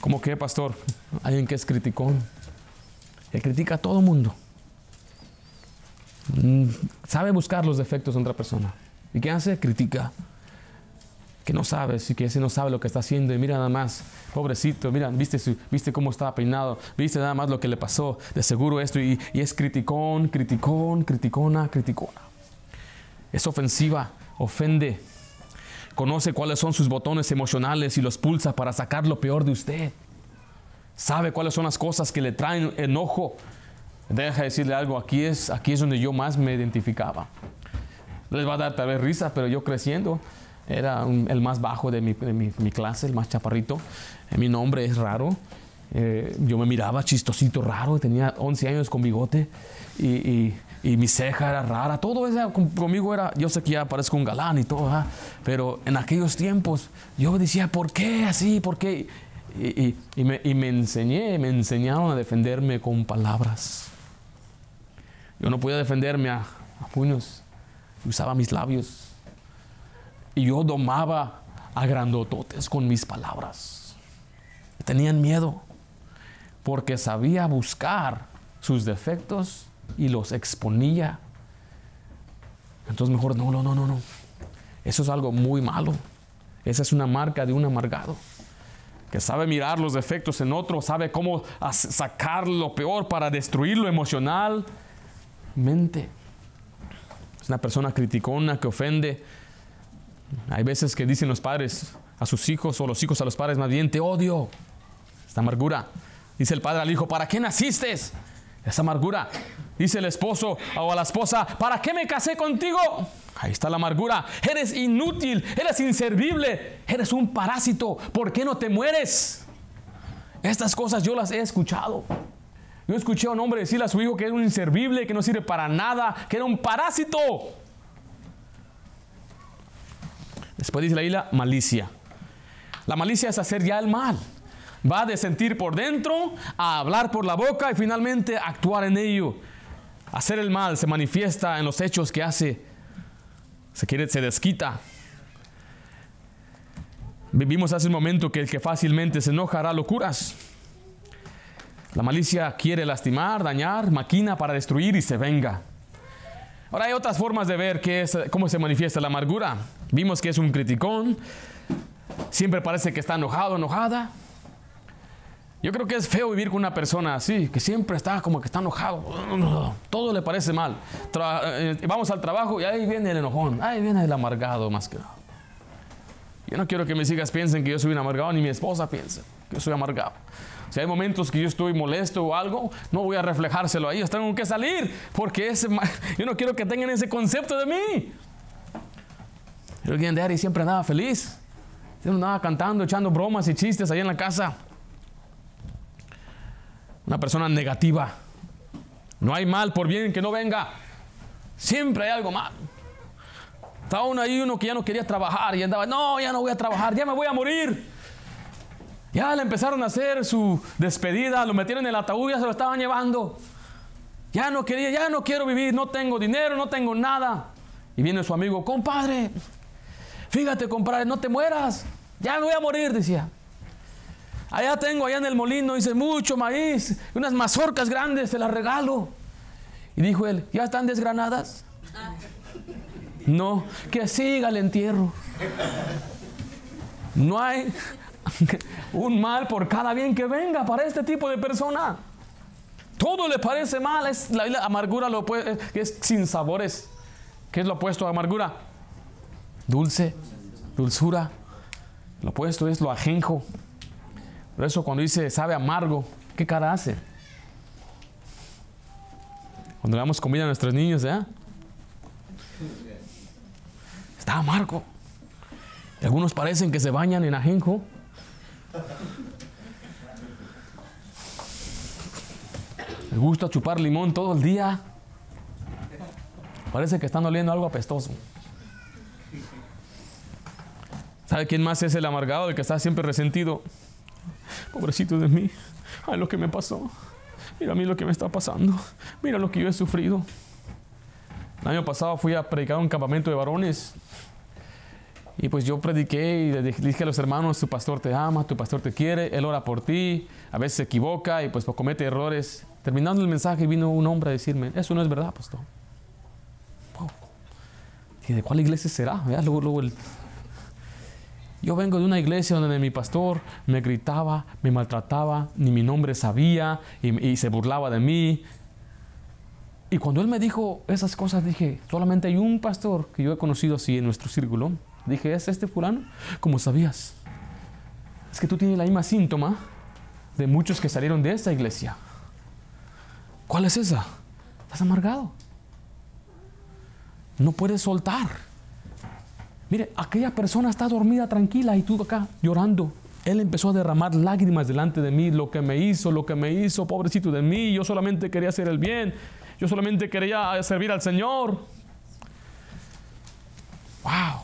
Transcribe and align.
¿Cómo 0.00 0.18
que, 0.18 0.34
pastor? 0.34 0.74
Alguien 1.22 1.46
que 1.46 1.54
es 1.54 1.66
criticón. 1.66 2.18
Que 3.30 3.42
critica 3.42 3.74
a 3.74 3.78
todo 3.78 4.00
mundo. 4.00 4.34
Mm, 6.42 6.70
sabe 7.06 7.32
buscar 7.32 7.66
los 7.66 7.76
defectos 7.76 8.14
de 8.14 8.20
otra 8.22 8.32
persona. 8.32 8.72
¿Y 9.12 9.20
qué 9.20 9.30
hace? 9.30 9.60
Critica. 9.60 10.10
Que 11.44 11.52
no 11.52 11.64
sabe, 11.64 11.98
y 12.08 12.14
que 12.14 12.24
ese 12.24 12.40
no 12.40 12.48
sabe 12.48 12.70
lo 12.70 12.80
que 12.80 12.86
está 12.86 13.00
haciendo. 13.00 13.34
Y 13.34 13.38
mira 13.38 13.56
nada 13.56 13.68
más, 13.68 14.02
pobrecito, 14.32 14.90
mira, 14.90 15.10
viste, 15.10 15.36
viste 15.70 15.92
cómo 15.92 16.08
estaba 16.08 16.34
peinado, 16.34 16.78
viste 16.96 17.18
nada 17.18 17.34
más 17.34 17.50
lo 17.50 17.60
que 17.60 17.68
le 17.68 17.76
pasó. 17.76 18.16
De 18.34 18.42
seguro 18.42 18.80
esto. 18.80 18.98
Y, 18.98 19.20
y 19.34 19.40
es 19.42 19.52
criticón, 19.52 20.28
criticón, 20.28 21.04
criticona, 21.04 21.68
criticona. 21.68 22.22
Es 23.34 23.46
ofensiva, 23.46 24.12
ofende 24.38 25.09
conoce 26.00 26.32
cuáles 26.32 26.58
son 26.58 26.72
sus 26.72 26.88
botones 26.88 27.30
emocionales 27.30 27.98
y 27.98 28.00
los 28.00 28.16
pulsa 28.16 28.56
para 28.56 28.72
sacar 28.72 29.06
lo 29.06 29.20
peor 29.20 29.44
de 29.44 29.52
usted. 29.52 29.92
sabe 30.96 31.30
cuáles 31.30 31.52
son 31.52 31.64
las 31.64 31.76
cosas 31.76 32.10
que 32.10 32.22
le 32.22 32.32
traen 32.32 32.72
enojo. 32.78 33.36
Deja 34.08 34.44
decirle 34.44 34.72
algo, 34.72 34.96
aquí 34.96 35.22
es, 35.22 35.50
aquí 35.50 35.72
es 35.72 35.80
donde 35.80 35.98
yo 35.98 36.14
más 36.14 36.38
me 36.38 36.54
identificaba. 36.54 37.26
Les 38.30 38.48
va 38.48 38.54
a 38.54 38.56
dar 38.56 38.76
tal 38.76 38.88
vez 38.88 38.98
risa, 38.98 39.34
pero 39.34 39.46
yo 39.46 39.62
creciendo 39.62 40.20
era 40.66 41.02
el 41.02 41.42
más 41.42 41.60
bajo 41.60 41.90
de 41.90 42.00
mi, 42.00 42.14
mi, 42.14 42.70
clase, 42.70 43.06
el 43.06 43.12
más 43.12 43.28
chaparrito. 43.28 43.78
Eh, 44.30 44.38
mi 44.38 44.48
nombre 44.48 44.86
es 44.86 44.96
raro. 44.96 45.36
Eh, 45.92 46.34
yo 46.46 46.56
me 46.56 46.64
miraba 46.64 47.04
chistosito, 47.04 47.60
raro. 47.60 47.98
Tenía 47.98 48.32
11 48.38 48.68
años 48.68 48.88
con 48.88 49.02
bigote 49.02 49.48
y, 49.98 50.06
y, 50.06 50.54
mi 50.82 51.08
ceja 51.08 51.50
era 51.50 51.62
rara. 51.62 51.98
Todo 51.98 52.26
eso 52.26 52.52
conmigo 52.52 53.12
era, 53.12 53.32
yo 53.36 53.48
sé 53.48 53.62
que 53.62 53.72
ya 53.72 53.84
parezco 53.84 54.16
un 54.16 54.24
galán 54.24 54.58
y 54.58 54.64
todo, 54.64 55.04
pero 55.44 55.80
en 55.84 55.96
aquellos 55.96 56.36
tiempos 56.36 56.88
yo 57.18 57.38
decía, 57.38 57.68
¿por 57.68 57.92
qué 57.92 58.24
así? 58.24 58.60
¿Por 58.60 58.78
qué? 58.78 59.06
Y, 59.58 59.94
y, 60.16 60.24
me, 60.24 60.40
y, 60.44 60.54
me, 60.54 60.68
enseñé, 60.68 61.38
me 61.38 61.48
enseñaron 61.48 62.10
a 62.10 62.14
defenderme 62.14 62.80
con 62.80 63.04
palabras. 63.04 63.88
Yo 65.38 65.50
no 65.50 65.58
podía 65.58 65.76
defenderme 65.76 66.30
a, 66.30 66.44
a 66.80 66.86
puños, 66.86 67.42
usaba 68.04 68.34
mis 68.34 68.52
labios. 68.52 69.08
Y 70.34 70.46
yo 70.46 70.62
domaba 70.62 71.40
a 71.74 71.86
grandototes 71.86 72.68
con 72.70 72.86
mis 72.86 73.04
palabras. 73.04 73.96
Tenían 74.84 75.20
miedo 75.20 75.62
porque 76.62 76.96
sabía 76.96 77.46
buscar 77.46 78.26
sus 78.60 78.84
defectos 78.84 79.66
y 79.98 80.08
los 80.08 80.32
exponía. 80.32 81.18
Entonces 82.88 83.14
mejor, 83.14 83.36
no, 83.36 83.50
no, 83.50 83.62
no, 83.62 83.74
no, 83.74 83.86
no. 83.86 84.00
Eso 84.84 85.02
es 85.02 85.08
algo 85.08 85.32
muy 85.32 85.62
malo. 85.62 85.94
Esa 86.64 86.82
es 86.82 86.92
una 86.92 87.06
marca 87.06 87.46
de 87.46 87.52
un 87.52 87.64
amargado. 87.64 88.16
Que 89.10 89.20
sabe 89.20 89.46
mirar 89.46 89.80
los 89.80 89.92
defectos 89.92 90.40
en 90.40 90.52
otro, 90.52 90.80
sabe 90.80 91.10
cómo 91.10 91.42
sacar 91.72 92.46
lo 92.46 92.74
peor 92.74 93.08
para 93.08 93.30
destruirlo 93.30 93.88
emocionalmente. 93.88 96.08
Es 97.40 97.48
una 97.48 97.58
persona 97.58 97.92
criticona 97.92 98.58
que 98.58 98.68
ofende. 98.68 99.24
Hay 100.48 100.62
veces 100.62 100.94
que 100.94 101.06
dicen 101.06 101.28
los 101.28 101.40
padres 101.40 101.92
a 102.20 102.26
sus 102.26 102.48
hijos 102.48 102.80
o 102.80 102.86
los 102.86 103.02
hijos 103.02 103.20
a 103.20 103.24
los 103.24 103.34
padres 103.34 103.58
más 103.58 103.68
bien, 103.68 103.90
te 103.90 103.98
odio. 103.98 104.48
Esta 105.26 105.40
amargura. 105.40 105.88
Dice 106.38 106.54
el 106.54 106.60
padre 106.60 106.82
al 106.82 106.90
hijo, 106.90 107.08
¿para 107.08 107.26
qué 107.26 107.40
naciste? 107.40 107.94
Esa 108.64 108.82
amargura. 108.82 109.28
Dice 109.78 109.98
el 109.98 110.04
esposo 110.04 110.58
o 110.76 110.92
a 110.92 110.94
la 110.94 111.02
esposa, 111.02 111.46
¿para 111.46 111.80
qué 111.80 111.94
me 111.94 112.06
casé 112.06 112.36
contigo? 112.36 112.78
Ahí 113.36 113.52
está 113.52 113.70
la 113.70 113.76
amargura. 113.76 114.26
Eres 114.48 114.74
inútil, 114.74 115.42
eres 115.56 115.80
inservible, 115.80 116.80
eres 116.86 117.12
un 117.12 117.32
parásito. 117.32 117.96
¿Por 118.12 118.32
qué 118.32 118.44
no 118.44 118.58
te 118.58 118.68
mueres? 118.68 119.46
Estas 120.42 120.76
cosas 120.76 121.02
yo 121.02 121.14
las 121.14 121.30
he 121.30 121.40
escuchado. 121.40 122.04
Yo 122.86 122.96
escuché 122.96 123.28
a 123.28 123.30
un 123.30 123.40
hombre 123.40 123.60
decirle 123.60 123.84
a 123.84 123.88
su 123.88 124.00
hijo 124.02 124.16
que 124.16 124.24
era 124.24 124.34
un 124.34 124.42
inservible, 124.42 125.06
que 125.06 125.14
no 125.14 125.22
sirve 125.22 125.42
para 125.42 125.68
nada, 125.68 126.26
que 126.28 126.36
era 126.36 126.44
un 126.44 126.58
parásito. 126.58 127.18
Después 130.56 130.82
dice 130.82 130.94
la 130.94 131.02
isla, 131.02 131.28
malicia. 131.32 131.88
La 132.86 132.96
malicia 132.96 133.30
es 133.30 133.38
hacer 133.38 133.64
ya 133.64 133.78
el 133.78 133.88
mal. 133.88 134.18
Va 134.88 135.04
de 135.04 135.16
sentir 135.16 135.58
por 135.58 135.74
dentro 135.74 136.34
a 136.56 136.78
hablar 136.78 137.10
por 137.10 137.24
la 137.24 137.34
boca 137.34 137.70
y 137.70 137.74
finalmente 137.74 138.36
actuar 138.38 138.84
en 138.84 138.96
ello. 138.96 139.36
Hacer 140.12 140.38
el 140.38 140.50
mal 140.50 140.76
se 140.76 140.86
manifiesta 140.86 141.58
en 141.58 141.64
los 141.64 141.80
hechos 141.80 142.10
que 142.10 142.22
hace. 142.22 142.60
Se 143.72 143.86
quiere, 143.86 144.08
se 144.08 144.20
desquita. 144.20 144.80
Vivimos 147.32 147.72
hace 147.72 147.86
un 147.86 147.92
momento 147.92 148.32
que 148.32 148.40
el 148.40 148.50
que 148.50 148.58
fácilmente 148.58 149.20
se 149.20 149.30
enoja 149.30 149.60
hará 149.60 149.72
locuras. 149.72 150.34
La 151.94 152.02
malicia 152.02 152.56
quiere 152.56 152.84
lastimar, 152.86 153.42
dañar, 153.44 153.90
maquina 153.90 154.36
para 154.36 154.52
destruir 154.52 154.96
y 154.96 155.02
se 155.02 155.16
venga. 155.16 155.62
Ahora 156.72 156.86
hay 156.86 156.92
otras 156.92 157.18
formas 157.18 157.48
de 157.48 157.56
ver 157.56 157.80
qué 157.80 158.02
es, 158.02 158.16
cómo 158.30 158.48
se 158.48 158.58
manifiesta 158.58 159.00
la 159.00 159.08
amargura. 159.08 159.56
Vimos 159.90 160.20
que 160.20 160.28
es 160.28 160.38
un 160.38 160.52
criticón, 160.52 161.16
siempre 162.30 162.60
parece 162.60 162.92
que 162.92 163.00
está 163.00 163.16
enojado, 163.16 163.56
enojada. 163.56 164.10
Yo 165.62 165.72
creo 165.72 165.86
que 165.86 165.94
es 165.94 166.08
feo 166.08 166.30
vivir 166.30 166.48
con 166.48 166.56
una 166.56 166.72
persona 166.72 167.14
así, 167.14 167.48
que 167.48 167.60
siempre 167.60 167.94
está 167.96 168.22
como 168.22 168.40
que 168.40 168.46
está 168.46 168.60
enojado. 168.60 169.04
Todo 169.90 170.12
le 170.12 170.22
parece 170.22 170.54
mal. 170.54 170.76
Eh, 171.44 171.76
vamos 171.86 172.10
al 172.10 172.20
trabajo 172.20 172.60
y 172.60 172.64
ahí 172.64 172.86
viene 172.86 173.10
el 173.10 173.18
enojón, 173.18 173.62
ahí 173.62 173.82
viene 173.82 174.02
el 174.02 174.12
amargado 174.12 174.70
más 174.70 174.88
que 174.88 174.96
nada. 174.96 175.10
Yo 176.46 176.56
no 176.56 176.66
quiero 176.66 176.86
que 176.86 176.94
mis 176.94 177.10
hijas 177.10 177.30
piensen 177.30 177.62
que 177.62 177.70
yo 177.72 177.78
soy 177.78 177.92
un 177.92 177.98
amargado, 177.98 178.32
ni 178.32 178.40
mi 178.40 178.48
esposa 178.48 178.88
piense 178.88 179.20
que 179.50 179.56
yo 179.56 179.60
soy 179.60 179.74
amargado. 179.74 180.12
Si 180.70 180.80
hay 180.80 180.86
momentos 180.86 181.30
que 181.30 181.40
yo 181.40 181.48
estoy 181.48 181.74
molesto 181.74 182.24
o 182.24 182.34
algo, 182.34 182.70
no 182.90 183.02
voy 183.02 183.16
a 183.16 183.22
reflejárselo 183.22 183.88
a 183.88 183.94
ellos, 183.94 184.08
tengo 184.08 184.34
que 184.34 184.46
salir, 184.46 184.94
porque 185.12 185.48
ese, 185.48 185.68
yo 186.18 186.24
no 186.24 186.36
quiero 186.36 186.56
que 186.56 186.64
tengan 186.64 186.88
ese 186.88 187.08
concepto 187.08 187.58
de 187.58 187.66
mí. 187.66 188.12
Yo 189.84 190.22
Ari 190.22 190.38
siempre 190.38 190.62
andaba 190.62 190.84
feliz, 190.84 191.38
siempre 192.00 192.14
andaba 192.14 192.40
cantando, 192.40 192.82
echando 192.82 193.10
bromas 193.10 193.46
y 193.48 193.54
chistes 193.54 193.90
ahí 193.90 194.00
en 194.00 194.06
la 194.06 194.16
casa 194.16 194.56
una 197.10 197.18
persona 197.18 197.48
negativa. 197.48 198.12
No 199.18 199.34
hay 199.34 199.44
mal 199.44 199.72
por 199.72 199.88
bien 199.88 200.12
que 200.12 200.22
no 200.22 200.30
venga. 200.30 200.68
Siempre 201.56 202.04
hay 202.04 202.10
algo 202.10 202.30
mal. 202.30 202.52
Estaba 203.82 204.04
uno 204.04 204.22
ahí, 204.22 204.40
uno 204.40 204.56
que 204.56 204.68
ya 204.68 204.74
no 204.74 204.84
quería 204.84 205.04
trabajar 205.04 205.56
y 205.56 205.62
andaba, 205.64 205.86
no, 205.86 206.20
ya 206.20 206.32
no 206.32 206.40
voy 206.40 206.52
a 206.52 206.56
trabajar, 206.56 206.94
ya 206.94 207.04
me 207.04 207.12
voy 207.12 207.26
a 207.26 207.32
morir. 207.32 207.84
Ya 209.12 209.34
le 209.34 209.42
empezaron 209.42 209.82
a 209.82 209.86
hacer 209.86 210.24
su 210.24 210.62
despedida, 210.78 211.44
lo 211.44 211.52
metieron 211.52 211.84
en 211.84 211.88
el 211.88 211.96
ataúd, 211.96 212.30
ya 212.30 212.38
se 212.38 212.44
lo 212.44 212.52
estaban 212.52 212.78
llevando. 212.78 213.40
Ya 214.32 214.52
no 214.52 214.64
quería, 214.64 214.90
ya 214.90 215.08
no 215.08 215.24
quiero 215.24 215.46
vivir, 215.46 215.74
no 215.74 215.88
tengo 215.88 216.16
dinero, 216.16 216.54
no 216.54 216.68
tengo 216.68 216.94
nada. 216.94 217.46
Y 217.96 218.02
viene 218.02 218.22
su 218.22 218.32
amigo, 218.32 218.64
compadre, 218.64 219.32
fíjate, 220.28 220.68
compadre, 220.68 221.04
no 221.06 221.18
te 221.18 221.28
mueras, 221.28 221.84
ya 222.20 222.34
me 222.34 222.44
voy 222.44 222.54
a 222.56 222.60
morir, 222.60 222.92
decía. 222.92 223.28
Allá 224.50 224.76
tengo, 224.76 225.06
allá 225.06 225.18
en 225.18 225.26
el 225.26 225.36
molino, 225.36 225.74
dice, 225.74 225.94
mucho 225.94 226.36
maíz, 226.36 226.98
unas 227.14 227.32
mazorcas 227.32 227.88
grandes, 227.88 228.30
se 228.30 228.38
las 228.38 228.50
regalo. 228.50 229.08
Y 229.96 230.02
dijo 230.02 230.26
él, 230.26 230.44
¿ya 230.52 230.64
están 230.64 230.86
desgranadas? 230.86 231.64
No, 233.26 233.64
que 233.90 234.08
siga 234.08 234.48
el 234.48 234.56
entierro. 234.56 235.12
No 237.14 237.38
hay 237.38 237.72
un 238.92 239.20
mal 239.20 239.46
por 239.46 239.68
cada 239.68 239.94
bien 239.94 240.14
que 240.14 240.26
venga 240.26 240.64
para 240.64 240.84
este 240.84 241.02
tipo 241.04 241.28
de 241.28 241.38
persona. 241.38 241.96
Todo 242.98 243.28
le 243.28 243.38
parece 243.38 243.80
mal, 243.80 244.06
es 244.06 244.30
la, 244.30 244.64
amargura 244.64 245.08
lo 245.08 245.24
es 245.74 245.98
sin 246.00 246.26
sabores. 246.26 246.88
¿Qué 247.50 247.60
es 247.60 247.66
lo 247.66 247.74
opuesto 247.74 248.06
a 248.06 248.10
amargura? 248.10 248.52
Dulce, 249.66 250.14
dulzura. 250.76 251.30
Lo 252.22 252.30
opuesto 252.30 252.68
es 252.68 252.80
lo 252.80 252.90
ajenjo, 252.90 253.42
por 254.60 254.66
eso 254.66 254.84
cuando 254.84 255.00
dice 255.00 255.30
sabe 255.30 255.54
amargo, 255.54 256.04
¿qué 256.36 256.46
cara 256.46 256.70
hace? 256.70 256.94
Cuando 259.80 259.96
le 259.96 260.00
damos 260.00 260.20
comida 260.20 260.42
a 260.42 260.46
nuestros 260.46 260.74
niños, 260.74 261.02
¿eh? 261.02 261.18
Está 264.18 264.34
amargo. 264.34 264.82
algunos 266.02 266.34
parecen 266.34 266.70
que 266.70 266.78
se 266.78 266.90
bañan 266.90 267.24
en 267.24 267.34
ajenjo. 267.34 267.80
Les 273.10 273.18
gusta 273.18 273.48
chupar 273.48 273.80
limón 273.80 274.12
todo 274.12 274.34
el 274.34 274.42
día. 274.42 274.78
Parece 276.70 276.98
que 276.98 277.06
están 277.06 277.24
oliendo 277.24 277.50
algo 277.50 277.64
apestoso. 277.64 278.10
¿Sabe 281.24 281.46
quién 281.46 281.62
más 281.62 281.82
es 281.82 281.94
el 281.94 282.04
amargado, 282.04 282.50
el 282.50 282.54
que 282.54 282.60
está 282.60 282.78
siempre 282.78 283.02
resentido? 283.02 283.62
Pobrecito 284.72 285.18
de 285.18 285.28
mí. 285.28 285.50
Ay, 286.06 286.18
lo 286.18 286.28
que 286.28 286.36
me 286.36 286.48
pasó. 286.48 286.90
Mira 287.58 287.72
a 287.72 287.74
mí 287.74 287.84
lo 287.84 287.96
que 287.96 288.04
me 288.04 288.12
está 288.12 288.28
pasando. 288.28 288.74
Mira 289.22 289.38
lo 289.38 289.50
que 289.50 289.60
yo 289.60 289.68
he 289.68 289.72
sufrido. 289.72 290.22
El 291.62 291.68
año 291.68 291.84
pasado 291.84 292.16
fui 292.16 292.34
a 292.34 292.48
predicar 292.48 292.78
un 292.78 292.88
campamento 292.88 293.30
de 293.30 293.36
varones. 293.36 293.94
Y 295.38 295.48
pues 295.48 295.64
yo 295.64 295.80
prediqué 295.80 296.38
y 296.38 296.52
le 296.52 296.62
dije 296.62 297.02
a 297.02 297.06
los 297.06 297.18
hermanos, 297.18 297.58
tu 297.58 297.66
pastor 297.66 298.00
te 298.00 298.12
ama, 298.12 298.46
tu 298.46 298.56
pastor 298.56 298.80
te 298.80 298.92
quiere, 298.92 299.34
él 299.34 299.44
ora 299.46 299.64
por 299.64 299.80
ti, 299.80 300.28
a 300.52 300.58
veces 300.58 300.76
se 300.76 300.82
equivoca 300.82 301.42
y 301.42 301.48
pues 301.48 301.64
comete 301.64 302.04
errores. 302.04 302.66
Terminando 302.82 303.22
el 303.22 303.28
mensaje 303.28 303.66
vino 303.66 303.90
un 303.90 304.06
hombre 304.06 304.30
a 304.30 304.32
decirme, 304.32 304.72
eso 304.74 304.94
no 304.94 305.00
es 305.00 305.08
verdad, 305.08 305.32
pastor. 305.32 305.60
¿Y 308.28 308.32
de 308.32 308.42
cuál 308.42 308.60
iglesia 308.60 308.88
será? 308.88 309.22
Luego, 309.26 309.60
luego 309.60 309.80
el, 309.80 309.92
yo 311.62 311.76
vengo 311.76 311.98
de 311.98 312.04
una 312.04 312.18
iglesia 312.18 312.56
donde 312.56 312.78
mi 312.78 312.90
pastor 312.90 313.40
me 313.66 313.80
gritaba, 313.80 314.46
me 314.62 314.70
maltrataba, 314.70 315.48
ni 315.56 315.70
mi 315.70 315.82
nombre 315.82 316.14
sabía 316.14 316.80
y, 317.02 317.36
se 317.36 317.48
burlaba 317.50 317.90
de 317.90 318.00
mí. 318.00 318.42
Y 319.90 319.98
cuando 319.98 320.22
él 320.22 320.28
me 320.28 320.38
dijo 320.38 320.82
esas 320.88 321.16
cosas, 321.16 321.44
dije, 321.44 321.80
solamente 321.90 322.28
hay 322.28 322.36
un 322.36 322.60
pastor 322.60 323.08
que 323.14 323.22
yo 323.22 323.32
he 323.32 323.38
conocido 323.38 323.76
así 323.76 323.98
en 323.98 324.04
nuestro 324.04 324.28
círculo. 324.28 324.72
Dije, 325.04 325.34
¿es 325.34 325.48
este 325.48 325.66
fulano? 325.66 326.04
¿Cómo 326.38 326.58
sabías? 326.58 327.14
Es 328.32 328.40
que 328.40 328.46
tú 328.46 328.56
tienes 328.56 328.78
la 328.78 328.84
misma 328.84 329.02
síntoma 329.02 329.56
de 330.38 330.46
muchos 330.46 330.80
que 330.80 330.88
salieron 330.88 331.22
de 331.22 331.32
esta 331.32 331.52
iglesia. 331.52 331.96
¿Cuál 333.46 333.66
es 333.66 333.76
esa? 333.76 334.06
Estás 334.64 334.80
amargado. 334.80 335.32
No 337.38 337.52
puedes 337.52 337.82
soltar. 337.82 338.49
Mire, 339.70 339.92
aquella 339.96 340.34
persona 340.34 340.68
está 340.68 340.88
dormida 340.88 341.28
tranquila 341.28 341.76
y 341.76 341.82
tú 341.82 342.00
acá 342.02 342.26
llorando. 342.42 342.92
Él 343.24 343.40
empezó 343.40 343.70
a 343.70 343.72
derramar 343.72 344.14
lágrimas 344.14 344.66
delante 344.66 345.00
de 345.00 345.10
mí, 345.10 345.30
lo 345.30 345.50
que 345.50 345.60
me 345.60 345.76
hizo, 345.76 346.10
lo 346.10 346.26
que 346.26 346.34
me 346.34 346.52
hizo, 346.52 346.86
pobrecito 346.86 347.30
de 347.30 347.42
mí. 347.42 347.72
Yo 347.72 347.84
solamente 347.84 348.30
quería 348.30 348.48
hacer 348.48 348.68
el 348.68 348.78
bien. 348.78 349.14
Yo 349.58 349.68
solamente 349.68 350.10
quería 350.10 350.62
servir 350.62 350.90
al 350.90 351.00
Señor. 351.00 351.60
Wow. 354.02 354.42